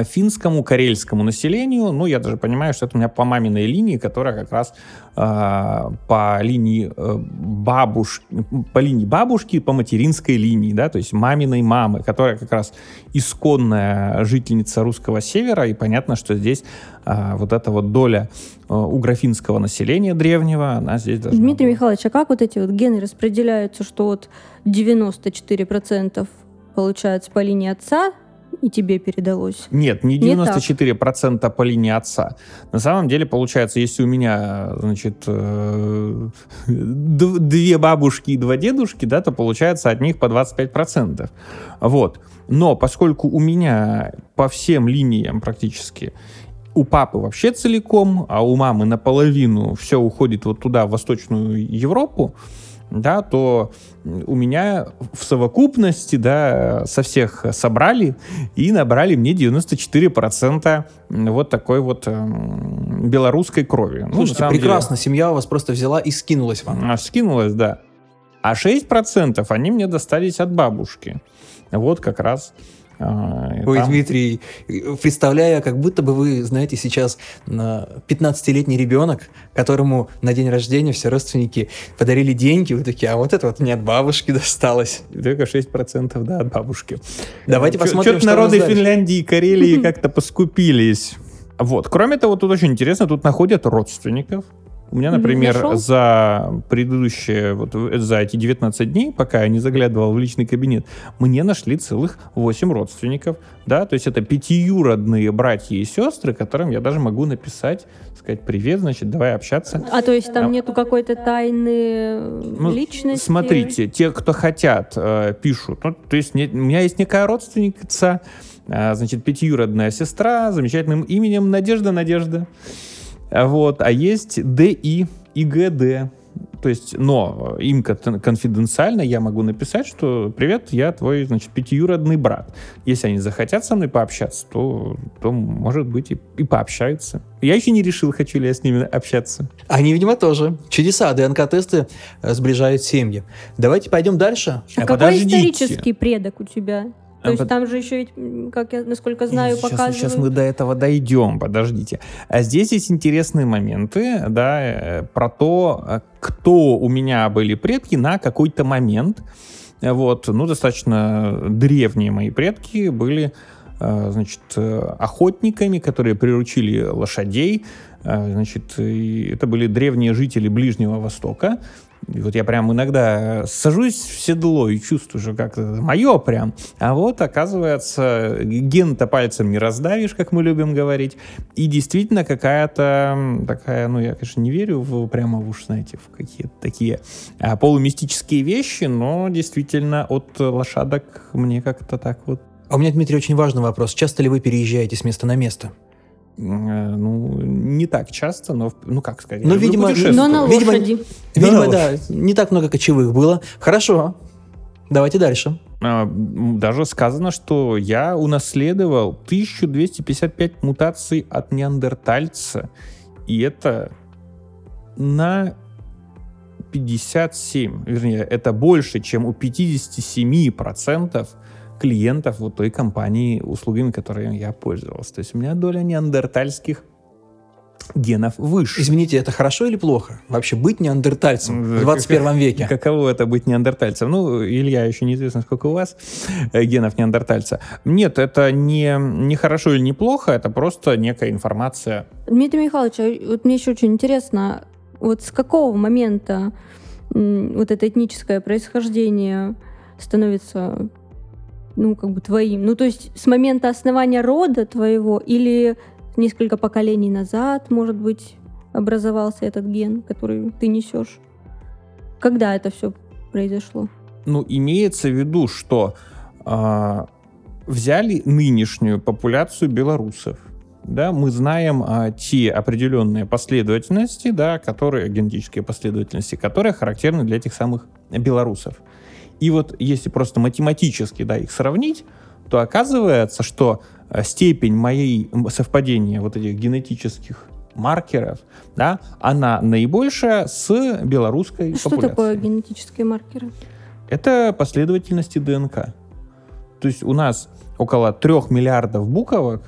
финскому, 0.05 0.63
карельскому 0.63 1.25
населению. 1.25 1.93
Ну, 1.93 2.07
я 2.07 2.19
даже 2.19 2.37
понимаю, 2.37 2.75
что 2.75 2.87
это 2.87 2.97
у 2.97 2.99
меня 2.99 3.09
по 3.09 3.25
маминой 3.25 3.67
линии, 3.67 3.97
которая 3.97 4.35
как 4.35 4.53
раз 4.53 4.75
э, 5.17 5.91
по 6.09 6.39
линии 6.43 6.93
э, 6.95 7.17
бабушки, 7.19 8.25
по 8.73 8.79
линии 8.79 9.05
бабушки, 9.05 9.59
по 9.61 9.73
материнской 9.73 10.37
линии, 10.37 10.73
да, 10.73 10.89
то 10.89 10.99
есть 10.99 11.13
маминой 11.13 11.63
мамы, 11.63 12.03
которая 12.03 12.37
как 12.37 12.53
раз 12.53 12.73
исконная 13.13 14.25
жительница 14.25 14.83
русского 14.83 15.21
севера, 15.21 15.67
и 15.67 15.75
понятно, 15.75 16.17
что 16.17 16.35
здесь 16.35 16.65
э, 17.05 17.37
вот 17.37 17.53
эта 17.53 17.71
вот 17.71 17.93
доля 17.93 18.29
Э, 18.73 18.75
у 18.75 18.99
графинского 18.99 19.59
населения 19.59 20.15
древнего, 20.15 20.73
она 20.73 20.97
здесь 20.97 21.21
должна 21.21 21.39
Дмитрий 21.39 21.67
была. 21.67 21.75
Михайлович, 21.75 22.07
а 22.07 22.11
как 22.11 22.31
вот 22.31 22.41
эти 22.41 22.59
вот 22.59 22.71
гены 22.71 23.01
распределяются, 23.01 23.85
что 23.85 24.07
вот 24.07 24.31
94% 24.65 26.27
получается 26.75 27.31
по 27.31 27.43
линии 27.43 27.69
отца, 27.69 28.13
и 28.63 28.71
тебе 28.71 28.99
передалось. 28.99 29.67
Нет, 29.71 30.05
не 30.05 30.19
94% 30.19 31.43
не 31.43 31.51
по 31.51 31.63
линии 31.63 31.91
отца. 31.91 32.37
На 32.71 32.79
самом 32.79 33.09
деле, 33.09 33.27
получается, 33.27 33.81
если 33.81 34.03
у 34.03 34.07
меня, 34.07 34.75
значит, 34.79 35.25
э, 35.27 36.29
две 36.67 37.79
бабушки 37.79 38.31
и 38.31 38.37
два 38.37 38.57
дедушки, 38.57 39.05
да, 39.05 39.21
то 39.21 39.33
получается 39.33 39.91
от 39.91 40.01
них 40.01 40.19
по 40.19 40.27
25%. 40.27 41.29
Вот. 41.81 42.21
Но 42.49 42.77
поскольку 42.77 43.29
у 43.29 43.41
меня 43.41 44.13
по 44.35 44.49
всем 44.49 44.89
линиям 44.89 45.41
практически 45.41 46.13
у 46.75 46.85
папы 46.85 47.19
вообще 47.19 47.53
целиком, 47.53 48.27
а 48.29 48.45
у 48.45 48.57
мамы 48.57 48.85
наполовину 48.87 49.75
все 49.75 49.99
уходит 50.01 50.45
вот 50.45 50.61
туда, 50.61 50.87
в 50.87 50.91
Восточную 50.91 51.67
Европу, 51.69 52.35
да, 52.93 53.23
то 53.23 53.73
у 54.05 54.35
меня 54.35 54.89
в 55.13 55.25
совокупности, 55.25 56.17
да, 56.17 56.85
со 56.87 57.03
всех 57.03 57.47
собрали 57.53 58.17
и 58.55 58.71
набрали 58.73 59.15
мне 59.15 59.33
94% 59.33 60.85
вот 61.09 61.51
такой 61.51 61.81
вот 61.81 62.05
э, 62.07 62.29
белорусской 63.05 63.65
крови. 63.65 64.05
Ну, 64.07 64.15
Слушайте, 64.15 64.49
прекрасно, 64.49 64.97
деле, 64.97 65.05
семья 65.05 65.31
у 65.31 65.35
вас 65.35 65.47
просто 65.47 65.73
взяла 65.73 66.01
и 66.01 66.11
скинулась 66.11 66.65
вам. 66.65 66.91
А, 66.91 66.97
скинулась, 66.97 67.55
да. 67.55 67.79
А 68.43 68.55
6% 68.55 69.47
они 69.49 69.71
мне 69.71 69.87
достались 69.87 70.41
от 70.41 70.53
бабушки. 70.53 71.21
Вот 71.71 72.01
как 72.01 72.21
раз 72.21 72.53
Ой, 73.67 73.79
там... 73.79 73.89
Дмитрий, 73.89 74.41
представляя, 75.01 75.61
как 75.61 75.79
будто 75.79 76.03
бы 76.03 76.15
вы, 76.15 76.43
знаете, 76.43 76.77
сейчас 76.77 77.19
15-летний 77.47 78.77
ребенок, 78.77 79.29
которому 79.55 80.09
на 80.21 80.33
день 80.35 80.49
рождения 80.49 80.93
все 80.93 81.09
родственники 81.09 81.69
подарили 81.99 82.33
деньги, 82.33 82.75
вы 82.75 82.85
такие, 82.85 83.13
а 83.13 83.17
вот 83.17 83.33
это 83.33 83.47
вот 83.47 83.61
мне 83.61 83.75
от 83.75 83.83
бабушки 83.83 84.31
досталось. 84.31 85.03
Только 85.13 85.45
6% 85.45 86.23
да, 86.23 86.39
от 86.39 86.53
бабушки. 86.53 86.99
Давайте 87.47 87.79
посмотрим, 87.79 88.19
что 88.19 88.27
народы 88.27 88.61
Финляндии 88.61 89.17
и 89.17 89.23
Карелии 89.23 89.77
как-то 89.83 90.09
поскупились. 90.09 91.15
Вот. 91.59 91.89
Кроме 91.89 92.17
того, 92.17 92.37
тут 92.37 92.51
очень 92.51 92.73
интересно, 92.73 93.07
тут 93.07 93.25
находят 93.25 93.67
родственников, 93.67 94.45
у 94.93 94.97
меня, 94.99 95.11
например, 95.11 95.55
Нашел? 95.55 95.77
за 95.77 96.63
предыдущие, 96.69 97.55
вот 97.55 97.73
за 97.73 98.19
эти 98.19 98.37
19 98.37 98.93
дней, 98.93 99.11
пока 99.11 99.43
я 99.43 99.49
не 99.49 99.59
заглядывал 99.59 100.13
в 100.13 100.19
личный 100.19 100.45
кабинет, 100.45 100.85
мне 101.19 101.43
нашли 101.43 101.79
целых 101.79 102.19
8 102.35 102.71
родственников, 102.71 103.39
да, 103.65 103.87
то 103.87 103.95
есть 103.95 104.07
это 104.07 104.21
пятиюродные 104.21 105.33
братья 105.33 105.77
и 105.77 105.85
сестры, 105.85 106.35
которым 106.35 106.69
я 106.69 106.81
даже 106.81 107.01
могу 107.01 107.25
написать, 107.25 107.87
сказать 108.19 108.43
привет, 108.43 108.81
значит, 108.81 109.09
давай 109.09 109.35
общаться. 109.35 109.83
А 109.91 110.03
то 110.03 110.13
есть 110.13 110.31
там 110.33 110.47
а, 110.47 110.49
нету 110.51 110.75
какой-то 110.75 111.17
тайны 111.17 112.21
ну, 112.21 112.71
личности? 112.71 113.25
Смотрите, 113.25 113.89
те, 113.89 114.11
кто 114.11 114.33
хотят, 114.35 114.93
э, 114.97 115.35
пишут. 115.41 115.83
Ну, 115.85 115.95
то 115.95 116.17
есть 116.17 116.35
не, 116.35 116.49
у 116.49 116.57
меня 116.57 116.81
есть 116.81 116.99
некая 116.99 117.27
родственница, 117.27 118.21
А, 118.69 118.95
значит, 118.95 119.25
пятиюродная 119.25 119.91
сестра 119.91 120.53
замечательным 120.53 121.03
именем 121.03 121.51
Надежда 121.51 121.93
Надежда. 121.93 122.47
Вот. 123.33 123.81
А 123.83 123.91
есть 123.91 124.39
ДИ 124.55 125.09
и 125.35 125.45
ГД. 125.45 126.13
То 126.63 126.69
есть, 126.69 126.97
но 126.97 127.57
им 127.59 127.83
кон- 127.83 128.21
конфиденциально 128.21 129.01
я 129.01 129.19
могу 129.19 129.43
написать, 129.43 129.85
что 129.85 130.33
«Привет, 130.35 130.69
я 130.71 130.93
твой, 130.93 131.25
значит, 131.25 131.51
пятиюродный 131.51 132.17
брат». 132.17 132.55
Если 132.87 133.09
они 133.09 133.19
захотят 133.19 133.65
со 133.65 133.75
мной 133.75 133.89
пообщаться, 133.89 134.47
то, 134.51 134.97
то 135.21 135.33
может 135.33 135.89
быть, 135.89 136.13
и, 136.13 136.21
и 136.37 136.45
пообщаются. 136.45 137.21
Я 137.41 137.57
еще 137.57 137.73
не 137.73 137.83
решил, 137.83 138.13
хочу 138.13 138.39
ли 138.39 138.47
я 138.47 138.55
с 138.55 138.63
ними 138.63 138.83
общаться. 138.85 139.49
Они, 139.67 139.93
видимо, 139.93 140.15
тоже. 140.15 140.57
Чудеса, 140.69 141.13
ДНК-тесты 141.15 141.89
э, 142.23 142.33
сближают 142.33 142.83
семьи. 142.83 143.25
Давайте 143.59 143.91
пойдем 143.91 144.17
дальше. 144.17 144.51
А 144.51 144.63
А 144.77 144.81
какой 144.83 144.99
подождите. 144.99 145.51
исторический 145.51 145.93
предок 145.93 146.39
у 146.39 146.45
тебя? 146.45 146.93
То 147.23 147.29
А 147.29 147.31
есть 147.31 147.39
под- 147.39 147.49
там 147.49 147.67
же 147.69 147.77
еще 147.77 147.99
ведь, 147.99 148.53
как 148.53 148.73
я, 148.73 148.83
насколько 148.83 149.29
знаю, 149.29 149.57
сейчас, 149.57 149.71
показывают. 149.71 149.97
сейчас 149.97 150.17
мы 150.17 150.31
до 150.31 150.41
этого 150.41 150.75
дойдем, 150.75 151.39
подождите. 151.39 152.01
А 152.29 152.43
здесь 152.43 152.73
есть 152.73 152.91
интересные 152.91 153.47
моменты, 153.47 154.25
да, 154.29 154.61
э, 154.61 155.03
про 155.05 155.29
то, 155.29 155.85
э, 155.87 156.01
кто 156.19 156.77
у 156.77 156.89
меня 156.89 157.29
были 157.29 157.55
предки 157.55 157.95
на 157.95 158.19
какой-то 158.19 158.65
момент. 158.65 159.23
Вот, 159.81 160.27
ну, 160.27 160.47
достаточно 160.47 161.45
древние 161.49 162.11
мои 162.11 162.31
предки 162.31 162.89
были, 162.89 163.33
э, 163.79 164.11
значит, 164.11 164.41
охотниками, 164.57 165.79
которые 165.79 166.17
приручили 166.17 166.83
лошадей. 166.83 167.65
Значит, 168.05 168.79
это 168.79 169.47
были 169.47 169.69
древние 169.69 170.13
жители 170.13 170.49
Ближнего 170.49 170.99
Востока. 170.99 171.59
И 172.13 172.21
вот 172.21 172.35
я 172.35 172.45
прям 172.45 172.73
иногда 172.73 173.45
сажусь 173.47 173.95
в 173.95 174.21
седло 174.21 174.69
и 174.69 174.81
чувствую, 174.81 175.23
что 175.23 175.35
как-то 175.35 175.61
мое 175.61 176.19
прям. 176.19 176.53
А 176.79 176.95
вот, 176.95 177.21
оказывается, 177.21 178.39
ген-то 178.43 179.07
пальцем 179.07 179.51
не 179.51 179.59
раздавишь, 179.59 180.15
как 180.15 180.33
мы 180.33 180.43
любим 180.43 180.75
говорить. 180.75 181.17
И 181.55 181.67
действительно 181.67 182.25
какая-то 182.25 183.45
такая, 183.47 183.89
ну, 183.89 184.01
я, 184.01 184.15
конечно, 184.15 184.41
не 184.41 184.51
верю 184.51 184.81
в 184.81 185.07
прямо 185.09 185.39
в 185.39 185.49
уж, 185.49 185.67
знаете, 185.67 185.99
в 185.99 186.15
какие-то 186.15 186.53
такие 186.61 187.01
а, 187.39 187.57
полумистические 187.57 188.43
вещи, 188.43 188.85
но 188.85 189.29
действительно 189.29 190.07
от 190.09 190.39
лошадок 190.39 191.31
мне 191.33 191.63
как-то 191.63 191.99
так 191.99 192.21
вот 192.27 192.41
А 192.69 192.77
у 192.77 192.79
меня, 192.79 192.91
Дмитрий, 192.91 193.17
очень 193.17 193.37
важный 193.37 193.63
вопрос. 193.63 193.95
Часто 193.95 194.23
ли 194.23 194.29
вы 194.29 194.41
переезжаете 194.41 194.97
с 194.97 195.05
места 195.05 195.27
на 195.27 195.37
место? 195.37 195.73
Э, 196.37 196.41
ну, 196.43 197.41
не 197.43 197.87
так 197.87 198.11
часто, 198.11 198.55
но, 198.55 198.73
ну, 198.85 199.01
как 199.03 199.21
сказать, 199.23 199.45
Ну, 199.45 199.51
я 199.51 199.55
люблю 199.55 199.89
видимо. 199.89 200.13
Но 200.13 200.29
на 200.29 200.47
Видимо, 200.47 200.71
лошади. 200.73 200.99
Видимо, 201.35 201.67
Да. 201.67 201.93
да, 201.93 201.99
не 202.09 202.35
так 202.35 202.51
много 202.51 202.69
кочевых 202.69 203.13
было. 203.13 203.41
Хорошо. 203.59 204.17
Давайте 204.91 205.19
дальше. 205.19 205.59
А, 205.83 206.07
Даже 206.07 206.85
сказано, 206.85 207.31
что 207.31 207.77
я 207.77 208.17
унаследовал 208.17 209.11
1255 209.27 210.63
мутаций 210.63 211.27
от 211.31 211.53
неандертальца. 211.53 212.69
И 213.27 213.41
это 213.41 213.93
на 214.97 215.55
57, 216.73 217.85
вернее, 217.87 218.21
это 218.23 218.53
больше, 218.53 219.01
чем 219.01 219.25
у 219.27 219.33
57% 219.33 221.29
клиентов 221.83 222.39
вот 222.39 222.57
той 222.57 222.71
компании, 222.71 223.41
услугами, 223.41 223.91
которыми 223.91 224.37
я 224.37 224.53
пользовался. 224.53 225.15
То 225.15 225.19
есть 225.19 225.35
у 225.35 225.39
меня 225.39 225.55
доля 225.55 225.83
неандертальских 225.83 226.85
генов 227.97 228.35
выше. 228.39 228.81
Извините, 228.81 229.17
это 229.17 229.33
хорошо 229.33 229.67
или 229.67 229.77
плохо? 229.77 230.21
Вообще 230.29 230.57
быть 230.57 230.81
неандертальцем 230.81 231.63
в 231.63 231.75
Да, 231.75 231.81
21 231.81 232.37
веке? 232.37 232.67
Каково 232.69 233.11
это 233.11 233.27
быть 233.27 233.47
неандертальцем? 233.47 234.11
Ну, 234.11 234.45
Илья, 234.45 234.85
еще 234.85 235.05
неизвестно, 235.05 235.43
сколько 235.43 235.67
у 235.67 235.73
вас 235.73 235.97
э, 236.53 236.63
генов 236.65 236.97
неандертальца. 236.97 237.59
Нет, 237.85 238.19
это 238.19 238.53
не, 238.53 238.97
не 238.99 239.35
хорошо 239.35 239.75
или 239.75 239.81
не 239.81 239.93
плохо, 239.93 240.33
это 240.33 240.49
просто 240.51 240.97
некая 240.97 241.31
информация. 241.31 242.07
Дмитрий 242.29 242.65
Михайлович, 242.67 243.01
а 243.01 243.29
вот 243.29 243.45
мне 243.45 243.57
еще 243.57 243.73
очень 243.73 243.93
интересно, 243.93 244.65
вот 245.01 245.23
с 245.23 245.33
какого 245.33 245.77
момента 245.77 246.53
вот 247.11 247.71
это 247.71 247.89
этническое 247.89 248.41
происхождение 248.41 249.55
становится, 249.99 250.89
ну, 251.77 251.97
как 251.97 252.11
бы 252.11 252.21
твоим? 252.21 252.65
Ну, 252.65 252.75
то 252.75 252.85
есть 252.85 253.11
с 253.15 253.27
момента 253.27 253.69
основания 253.69 254.21
рода 254.21 254.67
твоего 254.67 255.19
или 255.19 255.77
несколько 256.17 256.57
поколений 256.57 257.11
назад, 257.11 257.71
может 257.71 257.97
быть, 257.97 258.37
образовался 258.73 259.47
этот 259.47 259.67
ген, 259.67 260.03
который 260.03 260.51
ты 260.59 260.67
несешь? 260.67 261.19
Когда 262.21 262.55
это 262.55 262.71
все 262.71 262.93
произошло? 263.33 263.89
Ну, 264.27 264.45
имеется 264.49 265.09
в 265.09 265.19
виду, 265.19 265.49
что 265.49 265.95
а, 266.45 267.07
взяли 267.67 268.23
нынешнюю 268.25 269.01
популяцию 269.01 269.71
белорусов. 269.71 270.39
Да, 270.85 271.13
мы 271.13 271.31
знаем 271.31 271.83
а, 271.87 272.11
те 272.11 272.51
определенные 272.51 273.25
последовательности, 273.25 274.31
да, 274.31 274.59
которые, 274.59 275.09
генетические 275.09 275.63
последовательности, 275.63 276.35
которые 276.35 276.73
характерны 276.73 277.25
для 277.25 277.37
этих 277.37 277.55
самых 277.55 277.87
белорусов. 278.11 278.81
И 279.43 279.51
вот 279.51 279.75
если 279.81 280.09
просто 280.09 280.39
математически 280.39 281.25
да, 281.25 281.37
их 281.37 281.51
сравнить, 281.51 282.05
то 282.49 282.61
оказывается, 282.61 283.43
что 283.43 283.83
э, 284.09 284.23
степень 284.23 284.73
моей 284.73 285.29
совпадения 285.49 286.21
вот 286.21 286.37
этих 286.37 286.55
генетических 286.55 287.47
маркеров, 287.75 288.39
да, 288.77 289.01
она 289.19 289.61
наибольшая 289.61 290.47
с 290.47 290.69
белорусской 291.03 291.75
Что 291.75 291.91
популяцией. 291.91 292.11
такое 292.11 292.37
генетические 292.37 293.05
маркеры? 293.05 293.51
Это 294.09 294.55
последовательности 294.57 295.41
ДНК. 295.41 295.93
То 296.81 296.87
есть 296.87 297.03
у 297.03 297.13
нас 297.13 297.49
около 297.79 298.13
трех 298.13 298.49
миллиардов 298.49 299.09
буквок, 299.09 299.65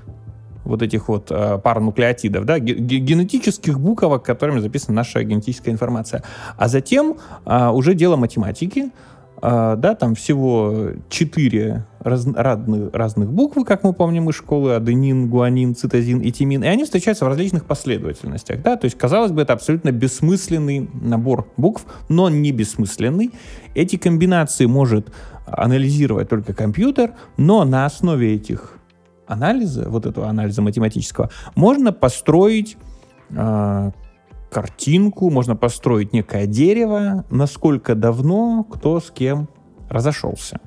вот 0.65 0.83
этих 0.83 1.09
вот 1.09 1.33
э, 1.33 1.59
пар 1.59 1.81
нуклеотидов, 1.81 2.45
да, 2.45 2.61
ге- 2.61 2.75
ге- 2.75 2.99
генетических 2.99 3.81
буквок, 3.81 4.23
которыми 4.25 4.61
записана 4.61 4.95
наша 4.95 5.25
генетическая 5.25 5.73
информация. 5.73 6.23
А 6.57 6.69
затем 6.69 7.17
а, 7.45 7.73
уже 7.73 7.95
дело 7.95 8.15
математики, 8.17 8.85
а, 8.87 8.91
да, 9.41 9.95
там 9.95 10.15
всего 10.15 10.91
четыре 11.09 11.87
раз- 12.01 12.27
разных, 12.27 12.95
разных 12.95 13.33
буквы, 13.33 13.65
как 13.65 13.83
мы 13.83 13.93
помним 13.93 14.31
из 14.31 14.37
школы, 14.37 14.75
аденин, 14.75 15.29
гуанин, 15.29 15.75
цитозин 15.75 16.21
и 16.21 16.31
тимин, 16.31 16.63
и 16.63 16.67
они 16.67 16.85
встречаются 16.85 17.25
в 17.25 17.29
различных 17.29 17.65
последовательностях, 17.65 18.63
да, 18.63 18.77
то 18.77 18.85
есть, 18.85 18.97
казалось 18.97 19.33
бы, 19.33 19.43
это 19.43 19.53
абсолютно 19.53 19.91
бессмысленный 19.93 20.89
набор 20.95 21.49
букв, 21.57 21.85
но 22.09 22.29
не 22.29 22.53
бессмысленный. 22.53 23.33
Эти 23.75 23.97
комбинации 23.97 24.67
может 24.67 25.13
анализировать 25.47 26.29
только 26.29 26.55
компьютер, 26.55 27.13
но 27.37 27.65
на 27.65 27.85
основе 27.85 28.35
этих 28.35 28.79
анализа, 29.27 29.89
вот 29.89 30.07
этого 30.07 30.29
анализа 30.29 30.63
математического, 30.63 31.31
можно 31.55 31.93
построить 31.93 32.77
а, 33.37 33.93
картинку, 34.55 35.31
можно 35.31 35.57
построить 35.57 36.13
некое 36.13 36.47
дерево, 36.47 37.25
насколько 37.29 37.97
давно 37.97 38.63
кто 38.63 39.01
с 39.01 39.11
кем 39.11 39.49
разошелся. 39.91 40.61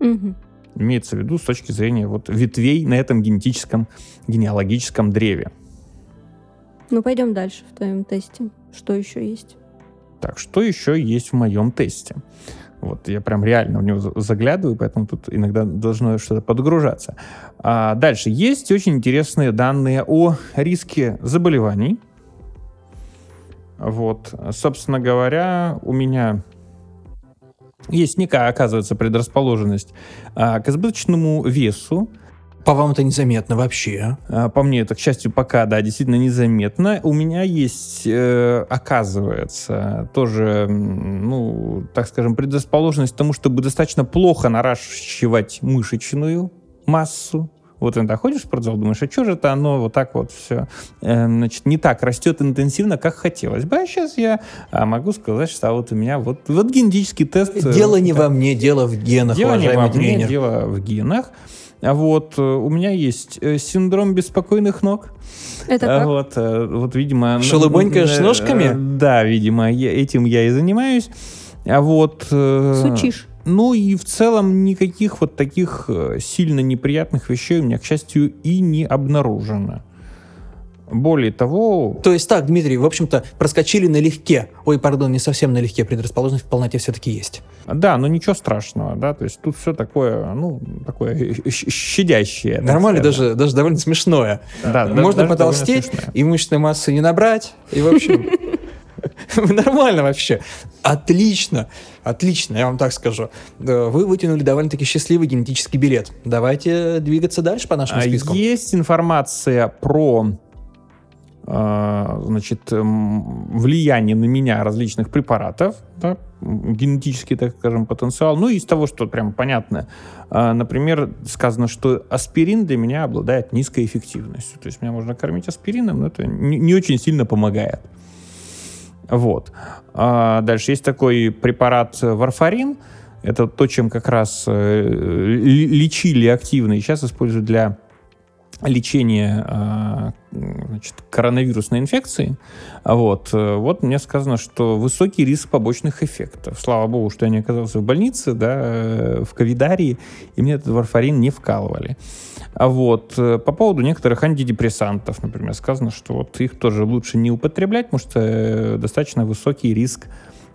Мгм. 0.00 0.36
Имеется 0.74 1.16
в 1.16 1.20
виду 1.20 1.38
с 1.38 1.40
точки 1.40 1.72
зрения 1.72 2.06
вот 2.06 2.28
ветвей 2.28 2.84
на 2.84 2.92
этом 2.92 3.22
генетическом, 3.22 3.88
генеалогическом 4.28 5.10
древе. 5.12 5.50
Ну, 6.90 7.02
пойдем 7.02 7.32
дальше 7.32 7.64
в 7.72 7.74
твоем 7.74 8.04
тесте. 8.04 8.50
Что 8.76 8.92
еще 8.92 9.26
есть? 9.26 9.56
Так, 10.20 10.38
что 10.38 10.60
еще 10.60 11.00
есть 11.00 11.30
в 11.30 11.32
моем 11.32 11.72
тесте? 11.72 12.16
Вот 12.82 13.08
я 13.08 13.22
прям 13.22 13.42
реально 13.42 13.78
в 13.78 13.82
него 13.82 13.98
за- 13.98 14.12
заглядываю, 14.20 14.76
поэтому 14.76 15.06
тут 15.06 15.24
иногда 15.32 15.64
должно 15.64 16.18
что-то 16.18 16.42
подгружаться. 16.42 17.16
А 17.58 17.94
дальше. 17.94 18.28
Есть 18.28 18.70
очень 18.70 18.96
интересные 18.96 19.52
данные 19.52 20.04
о 20.06 20.36
риске 20.54 21.18
заболеваний. 21.22 21.98
Вот, 23.78 24.34
собственно 24.52 24.98
говоря, 25.00 25.78
у 25.82 25.92
меня 25.92 26.42
есть 27.88 28.18
некая, 28.18 28.48
оказывается, 28.48 28.96
предрасположенность 28.96 29.92
а, 30.34 30.60
к 30.60 30.68
избыточному 30.68 31.44
весу. 31.44 32.10
По 32.64 32.74
вам 32.74 32.90
это 32.90 33.04
незаметно 33.04 33.54
вообще. 33.54 34.16
А, 34.28 34.48
По 34.48 34.64
мне 34.64 34.80
это, 34.80 34.94
к 34.96 34.98
счастью, 34.98 35.30
пока, 35.30 35.66
да, 35.66 35.80
действительно 35.82 36.16
незаметно. 36.16 37.00
У 37.04 37.12
меня 37.12 37.42
есть, 37.42 38.02
э, 38.06 38.66
оказывается, 38.68 40.10
тоже, 40.12 40.66
ну, 40.68 41.84
так 41.94 42.08
скажем, 42.08 42.34
предрасположенность 42.34 43.14
к 43.14 43.16
тому, 43.16 43.32
чтобы 43.32 43.62
достаточно 43.62 44.04
плохо 44.04 44.48
наращивать 44.48 45.60
мышечную 45.62 46.50
массу. 46.86 47.50
Вот 47.78 47.96
иногда 47.96 48.16
ходишь 48.16 48.40
в 48.40 48.44
спортзал, 48.44 48.76
думаешь, 48.76 49.02
а 49.02 49.10
что 49.10 49.24
же 49.24 49.32
это 49.32 49.52
оно 49.52 49.80
вот 49.80 49.92
так 49.92 50.14
вот 50.14 50.30
все, 50.32 50.66
значит, 51.02 51.66
не 51.66 51.76
так 51.76 52.02
растет 52.02 52.40
интенсивно, 52.40 52.96
как 52.96 53.14
хотелось 53.16 53.64
бы. 53.64 53.76
А 53.76 53.86
сейчас 53.86 54.16
я 54.16 54.40
а, 54.70 54.86
могу 54.86 55.12
сказать, 55.12 55.50
что 55.50 55.72
вот 55.72 55.92
у 55.92 55.94
меня 55.94 56.18
вот, 56.18 56.40
вот 56.48 56.70
генетический 56.70 57.26
тест. 57.26 57.54
э, 57.54 57.72
Дело 57.74 57.96
не 57.96 58.12
да, 58.14 58.22
во 58.22 58.28
мне, 58.30 58.54
дело 58.54 58.86
в 58.86 58.96
генах, 58.96 59.36
Дело 59.36 59.56
не 59.56 59.68
во 59.68 59.82
мне, 59.82 59.92
тренер. 59.92 60.28
дело 60.28 60.66
в 60.66 60.80
генах. 60.80 61.30
А 61.82 61.92
Вот, 61.92 62.34
э, 62.38 62.42
у 62.42 62.70
меня 62.70 62.90
есть 62.90 63.38
э, 63.42 63.58
синдром 63.58 64.14
беспокойных 64.14 64.82
ног. 64.82 65.10
Это 65.68 65.86
как? 65.86 66.06
Вот, 66.06 66.32
вот, 66.36 66.94
видимо... 66.96 67.42
Шелобонькаешь 67.42 68.16
н- 68.18 68.24
ножками? 68.24 68.72
Да, 68.98 69.22
видимо, 69.22 69.70
я- 69.70 69.92
этим 69.92 70.24
я 70.24 70.46
и 70.46 70.50
занимаюсь. 70.50 71.10
А 71.66 71.80
вот... 71.82 72.24
Сучишь. 72.30 73.26
Ну 73.46 73.74
и 73.74 73.94
в 73.94 74.04
целом 74.04 74.64
никаких 74.64 75.20
вот 75.20 75.36
таких 75.36 75.84
э, 75.88 76.18
сильно 76.20 76.60
неприятных 76.60 77.30
вещей 77.30 77.60
у 77.60 77.62
меня, 77.62 77.78
к 77.78 77.84
счастью, 77.84 78.34
и 78.42 78.60
не 78.60 78.84
обнаружено. 78.84 79.82
Более 80.90 81.32
того... 81.32 82.00
То 82.02 82.12
есть 82.12 82.28
так, 82.28 82.46
Дмитрий, 82.46 82.76
в 82.76 82.84
общем-то, 82.84 83.24
проскочили 83.38 83.86
налегке. 83.86 84.50
Ой, 84.64 84.78
пардон, 84.78 85.12
не 85.12 85.18
совсем 85.18 85.52
налегке, 85.52 85.84
предрасположенность 85.84 86.44
в 86.44 86.48
полноте 86.48 86.78
все-таки 86.78 87.10
есть. 87.10 87.42
Да, 87.66 87.96
но 87.98 88.06
ничего 88.06 88.34
страшного, 88.34 88.94
да, 88.94 89.12
то 89.14 89.24
есть 89.24 89.40
тут 89.40 89.56
все 89.56 89.74
такое, 89.74 90.32
ну, 90.34 90.60
такое 90.84 91.34
щадящее. 91.48 92.60
Нормально, 92.60 93.00
даже, 93.00 93.34
даже 93.34 93.54
довольно 93.56 93.78
смешное. 93.78 94.40
Да, 94.62 94.86
Можно 94.86 95.22
даже 95.22 95.28
потолстеть, 95.28 95.90
и 96.14 96.22
мышечной 96.22 96.58
массы 96.58 96.92
не 96.92 97.00
набрать, 97.00 97.54
и, 97.72 97.80
в 97.80 97.88
общем, 97.88 98.28
нормально 99.36 100.02
вообще. 100.02 100.40
Отлично, 100.82 101.68
отлично, 102.04 102.56
я 102.56 102.66
вам 102.66 102.78
так 102.78 102.92
скажу. 102.92 103.30
Вы 103.58 104.06
вытянули 104.06 104.42
довольно-таки 104.42 104.84
счастливый 104.84 105.26
генетический 105.26 105.78
билет. 105.78 106.12
Давайте 106.24 107.00
двигаться 107.00 107.42
дальше 107.42 107.68
по 107.68 107.76
нашему 107.76 108.00
а 108.00 108.02
списку. 108.02 108.34
Есть 108.34 108.74
информация 108.74 109.68
про 109.68 110.36
а, 111.48 112.20
значит, 112.24 112.60
влияние 112.70 114.16
на 114.16 114.24
меня 114.24 114.64
различных 114.64 115.10
препаратов, 115.10 115.76
да, 115.96 116.16
генетический, 116.40 117.36
так 117.36 117.54
скажем, 117.56 117.86
потенциал. 117.86 118.36
Ну, 118.36 118.48
из 118.48 118.64
того, 118.64 118.88
что 118.88 119.06
прям 119.06 119.32
понятно. 119.32 119.86
А, 120.28 120.52
например, 120.52 121.14
сказано, 121.24 121.68
что 121.68 122.04
аспирин 122.10 122.66
для 122.66 122.76
меня 122.76 123.04
обладает 123.04 123.52
низкой 123.52 123.84
эффективностью. 123.84 124.58
То 124.58 124.66
есть 124.66 124.82
меня 124.82 124.90
можно 124.90 125.14
кормить 125.14 125.46
аспирином, 125.46 126.00
но 126.00 126.08
это 126.08 126.26
не 126.26 126.74
очень 126.74 126.98
сильно 126.98 127.24
помогает. 127.24 127.80
Вот. 129.08 129.52
А 129.94 130.40
дальше 130.42 130.72
есть 130.72 130.84
такой 130.84 131.30
препарат 131.30 132.00
варфарин. 132.02 132.76
Это 133.22 133.46
то, 133.46 133.66
чем 133.66 133.90
как 133.90 134.08
раз 134.08 134.44
э, 134.46 134.88
лечили 134.88 136.26
активно 136.26 136.74
и 136.74 136.80
сейчас 136.80 137.02
используют 137.02 137.44
для 137.44 137.78
лечение 138.62 139.44
а, 139.46 140.12
значит, 140.32 140.94
коронавирусной 141.10 141.80
инфекции, 141.80 142.36
вот, 142.84 143.30
э, 143.32 143.56
вот 143.56 143.82
мне 143.82 143.98
сказано, 143.98 144.36
что 144.36 144.78
высокий 144.78 145.24
риск 145.24 145.50
побочных 145.50 146.02
эффектов. 146.02 146.58
Слава 146.60 146.86
богу, 146.86 147.10
что 147.10 147.26
я 147.26 147.30
не 147.30 147.38
оказался 147.38 147.80
в 147.80 147.82
больнице, 147.82 148.32
да, 148.32 148.54
э, 148.58 149.24
в 149.24 149.34
ковидарии, 149.34 149.98
и 150.36 150.42
мне 150.42 150.54
этот 150.54 150.68
варфарин 150.68 151.20
не 151.20 151.30
вкалывали. 151.30 151.96
А 152.54 152.68
вот 152.68 153.14
э, 153.18 153.38
по 153.38 153.52
поводу 153.52 153.82
некоторых 153.82 154.24
антидепрессантов, 154.24 155.22
например, 155.22 155.52
сказано, 155.54 155.90
что 155.90 156.14
вот 156.14 156.40
их 156.40 156.58
тоже 156.58 156.84
лучше 156.84 157.18
не 157.18 157.30
употреблять, 157.30 157.90
потому 157.90 158.10
что 158.10 158.78
достаточно 158.78 159.26
высокий 159.26 159.74
риск 159.74 160.06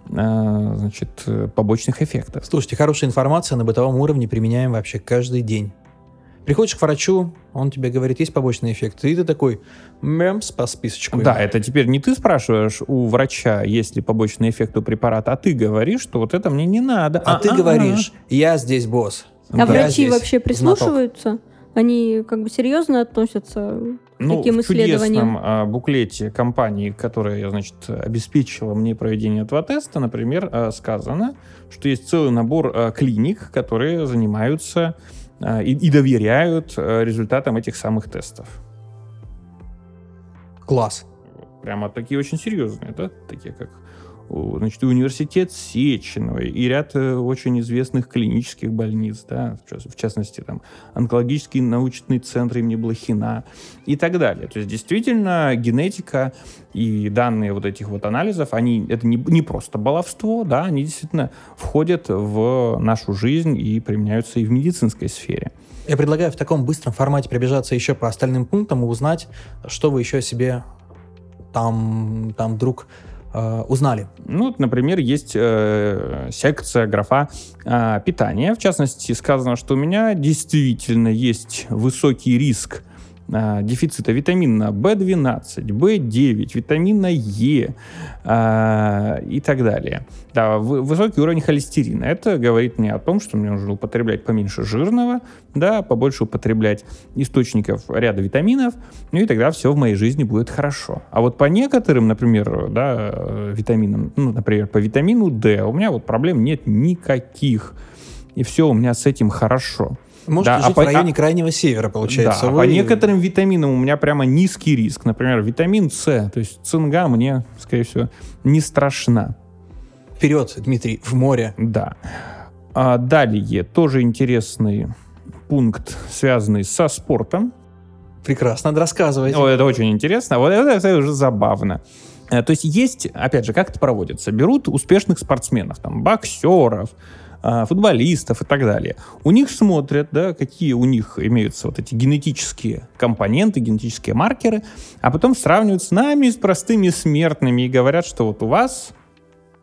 значит, 0.08 1.26
побочных 1.56 2.02
эффектов. 2.02 2.46
Слушайте, 2.46 2.76
хорошая 2.76 3.10
информация 3.10 3.56
на 3.56 3.64
бытовом 3.64 3.98
уровне 3.98 4.28
применяем 4.28 4.72
вообще 4.72 5.00
каждый 5.00 5.42
день. 5.42 5.72
Приходишь 6.46 6.76
к 6.76 6.82
врачу, 6.82 7.34
он 7.54 7.70
тебе 7.70 7.90
говорит, 7.90 8.20
есть 8.20 8.34
побочный 8.34 8.72
эффект, 8.72 9.06
и 9.06 9.16
ты 9.16 9.24
такой, 9.24 9.62
мемс 10.02 10.52
по 10.52 10.66
списочку. 10.66 11.22
Да, 11.22 11.40
это 11.40 11.60
теперь 11.60 11.86
не 11.86 12.00
ты 12.00 12.16
спрашиваешь 12.16 12.82
у 12.88 13.08
врача, 13.08 13.62
есть 13.64 13.96
ли 13.96 14.02
побочный 14.02 14.50
эффект 14.50 14.76
у 14.76 14.82
препарата, 14.82 15.34
а 15.34 15.38
ты 15.38 15.54
говоришь, 15.54 16.02
что 16.02 16.20
вот 16.20 16.34
это 16.34 16.50
мне 16.50 16.66
не 16.66 16.82
надо. 16.82 17.20
А, 17.20 17.36
а 17.36 17.40
ты 17.40 17.54
говоришь, 17.54 18.12
я 18.30 18.58
здесь 18.58 18.88
босс. 18.88 19.28
А 19.52 19.58
да. 19.58 19.66
врачи 19.66 20.10
вообще 20.10 20.40
прислушиваются? 20.40 21.22
Знаток. 21.22 21.46
Они 21.74 22.24
как 22.28 22.44
бы 22.44 22.50
серьезно 22.50 23.02
относятся 23.02 23.80
к 24.18 24.20
ну, 24.20 24.38
таким 24.38 24.60
исследованиям? 24.60 24.98
В 24.98 25.06
чудесном 25.08 25.40
а, 25.42 25.66
буклете 25.66 26.30
компании, 26.30 26.90
которая, 26.90 27.50
значит, 27.50 27.76
обеспечила 27.88 28.74
мне 28.74 28.94
проведение 28.94 29.44
этого 29.44 29.64
теста, 29.64 30.00
например, 30.00 30.50
а, 30.52 30.72
сказано, 30.72 31.36
что 31.70 31.88
есть 31.88 32.10
целый 32.10 32.32
набор 32.32 32.72
а, 32.74 32.92
клиник, 32.92 33.52
которые 33.52 34.06
занимаются 34.06 34.96
а, 34.98 35.21
и, 35.64 35.72
и 35.72 35.90
доверяют 35.90 36.74
э, 36.78 37.04
результатам 37.04 37.58
этих 37.58 37.76
самых 37.76 38.10
тестов. 38.10 38.48
Класс. 40.66 41.06
Прямо 41.64 41.90
такие 41.90 42.20
очень 42.20 42.38
серьезные, 42.38 42.94
да, 42.98 43.10
такие 43.28 43.54
как 43.54 43.70
значит, 44.58 44.82
и 44.84 44.86
университет 44.86 45.52
Сеченова, 45.52 46.40
и 46.40 46.68
ряд 46.68 46.96
э, 46.96 47.16
очень 47.16 47.60
известных 47.60 48.08
клинических 48.08 48.72
больниц, 48.72 49.26
да, 49.28 49.58
в 49.70 49.96
частности, 49.96 50.42
там, 50.42 50.62
онкологический 50.94 51.62
научный 51.62 52.20
центр 52.20 52.60
имени 52.60 52.76
Блохина 52.76 53.44
и 53.86 53.96
так 53.96 54.18
далее. 54.20 54.48
То 54.48 54.60
есть, 54.60 54.70
действительно, 54.70 55.54
генетика 55.56 56.34
и 56.74 57.10
данные 57.10 57.54
вот 57.54 57.66
этих 57.66 57.90
вот 57.90 58.06
анализов, 58.06 58.54
они, 58.54 58.86
это 58.88 59.06
не, 59.06 59.18
не 59.18 59.42
просто 59.42 59.78
баловство, 59.78 60.44
да, 60.44 60.66
они 60.66 60.84
действительно 60.84 61.32
входят 61.58 62.06
в 62.08 62.78
нашу 62.80 63.14
жизнь 63.14 63.58
и 63.58 63.80
применяются 63.80 64.40
и 64.40 64.46
в 64.46 64.52
медицинской 64.52 65.10
сфере. 65.10 65.52
Я 65.88 65.98
предлагаю 65.98 66.32
в 66.32 66.36
таком 66.36 66.64
быстром 66.64 66.94
формате 66.94 67.28
пробежаться 67.28 67.76
еще 67.76 67.96
по 67.96 68.08
остальным 68.08 68.46
пунктам 68.46 68.84
и 68.84 68.86
узнать, 68.86 69.28
что 69.66 69.92
вы 69.92 70.00
еще 70.00 70.20
о 70.20 70.22
себе 70.22 70.64
там, 71.52 72.34
там 72.38 72.56
вдруг 72.56 72.88
э, 73.34 73.62
узнали? 73.68 74.08
Ну, 74.26 74.54
например, 74.58 75.00
есть 75.00 75.34
э, 75.36 76.30
секция, 76.32 76.88
графа 76.88 77.30
э, 77.66 78.02
питания. 78.06 78.54
В 78.54 78.58
частности, 78.58 79.12
сказано, 79.14 79.56
что 79.56 79.76
у 79.76 79.78
меня 79.78 80.14
действительно 80.14 81.10
есть 81.10 81.68
высокий 81.70 82.38
риск 82.38 82.84
а, 83.34 83.62
дефицита 83.62 84.12
витамина 84.12 84.72
В12, 84.72 85.66
В9, 85.66 86.52
витамина 86.54 87.08
Е 87.10 87.74
а, 88.26 89.22
и 89.28 89.40
так 89.40 89.64
далее. 89.64 90.06
Да, 90.34 90.58
высокий 90.58 91.22
уровень 91.22 91.42
холестерина. 91.42 92.06
Это 92.06 92.38
говорит 92.38 92.78
мне 92.78 92.94
о 92.94 93.00
том, 93.00 93.22
что 93.22 93.38
мне 93.38 93.50
нужно 93.50 93.74
употреблять 93.74 94.26
поменьше 94.26 94.64
жирного, 94.64 95.22
да, 95.56 95.82
побольше 95.82 96.26
употреблять 96.26 96.84
источников 97.16 97.90
ряда 97.90 98.22
витаминов, 98.22 98.74
ну 99.12 99.20
и 99.20 99.26
тогда 99.26 99.52
все 99.52 99.72
в 99.72 99.78
моей 99.78 99.96
жизни 99.96 100.24
будет 100.24 100.50
хорошо. 100.50 101.02
А 101.12 101.22
вот 101.22 101.38
по 101.38 101.46
некоторым, 101.46 102.08
например, 102.08 102.70
да, 102.70 103.14
витаминам, 103.54 104.12
ну, 104.16 104.34
например, 104.34 104.68
по 104.68 104.78
витамину 104.78 105.30
D 105.30 105.64
у 105.64 105.72
меня 105.74 105.92
вот 105.92 106.06
проблем 106.06 106.44
нет 106.44 106.68
никаких. 106.68 107.74
И 108.36 108.44
все 108.44 108.68
у 108.68 108.74
меня 108.74 108.94
с 108.94 109.06
этим 109.06 109.30
хорошо. 109.30 109.98
Можете 110.28 110.52
да, 110.52 110.58
жить 110.60 110.68
а 110.68 110.72
в 110.72 110.76
по, 110.76 110.86
районе 110.86 111.12
а, 111.12 111.16
крайнего 111.16 111.52
севера, 111.52 111.90
получается. 111.90 112.46
Да, 112.46 112.52
Вы... 112.52 112.64
а 112.64 112.66
по 112.66 112.70
некоторым 112.70 113.20
витаминам 113.20 113.72
у 113.72 113.78
меня 113.78 113.98
прямо 113.98 114.26
низкий 114.26 114.76
риск. 114.76 115.06
Например, 115.06 115.42
витамин 115.42 115.90
С, 115.90 116.30
то 116.34 116.40
есть 116.40 116.60
цинга 116.64 117.08
мне, 117.08 117.46
скорее 117.60 117.84
всего, 117.84 118.10
не 118.44 118.62
страшна. 118.62 119.36
Вперед, 120.16 120.54
Дмитрий, 120.58 121.02
в 121.04 121.14
море. 121.14 121.56
Да. 121.58 121.96
А 122.74 122.98
далее, 122.98 123.64
тоже 123.64 124.02
интересный 124.02 124.88
пункт, 125.50 125.98
связанный 126.10 126.64
со 126.64 126.88
спортом. 126.88 127.54
Прекрасно, 128.24 128.70
надо 128.70 128.82
рассказывать. 128.82 129.36
О, 129.36 129.48
это 129.48 129.66
очень 129.66 129.92
интересно. 129.92 130.38
Вот 130.38 130.52
это, 130.52 130.70
это 130.70 130.98
уже 130.98 131.12
забавно. 131.12 131.82
Э, 132.30 132.44
то 132.44 132.52
есть 132.52 132.64
есть, 132.64 133.08
опять 133.08 133.46
же, 133.46 133.54
как 133.54 133.70
это 133.70 133.80
проводится? 133.80 134.32
Берут 134.32 134.68
успешных 134.68 135.20
спортсменов, 135.20 135.80
там, 135.80 136.04
боксеров, 136.04 136.92
а, 136.92 136.96
футболистов 137.42 138.42
и 138.42 138.46
так 138.46 138.62
далее. 138.62 138.96
У 139.24 139.32
них 139.32 139.50
смотрят, 139.50 140.10
да, 140.12 140.34
какие 140.34 140.74
у 140.74 140.86
них 140.86 141.18
имеются 141.18 141.68
вот 141.68 141.80
эти 141.80 141.96
генетические 141.96 142.88
компоненты, 142.98 143.60
генетические 143.60 144.16
маркеры, 144.16 144.64
а 145.02 145.12
потом 145.12 145.36
сравнивают 145.36 145.84
с 145.84 145.92
нами, 145.92 146.30
с 146.30 146.36
простыми 146.36 146.90
смертными, 146.90 147.64
и 147.64 147.70
говорят, 147.70 148.06
что 148.06 148.28
вот 148.28 148.44
у 148.44 148.48
вас 148.48 148.92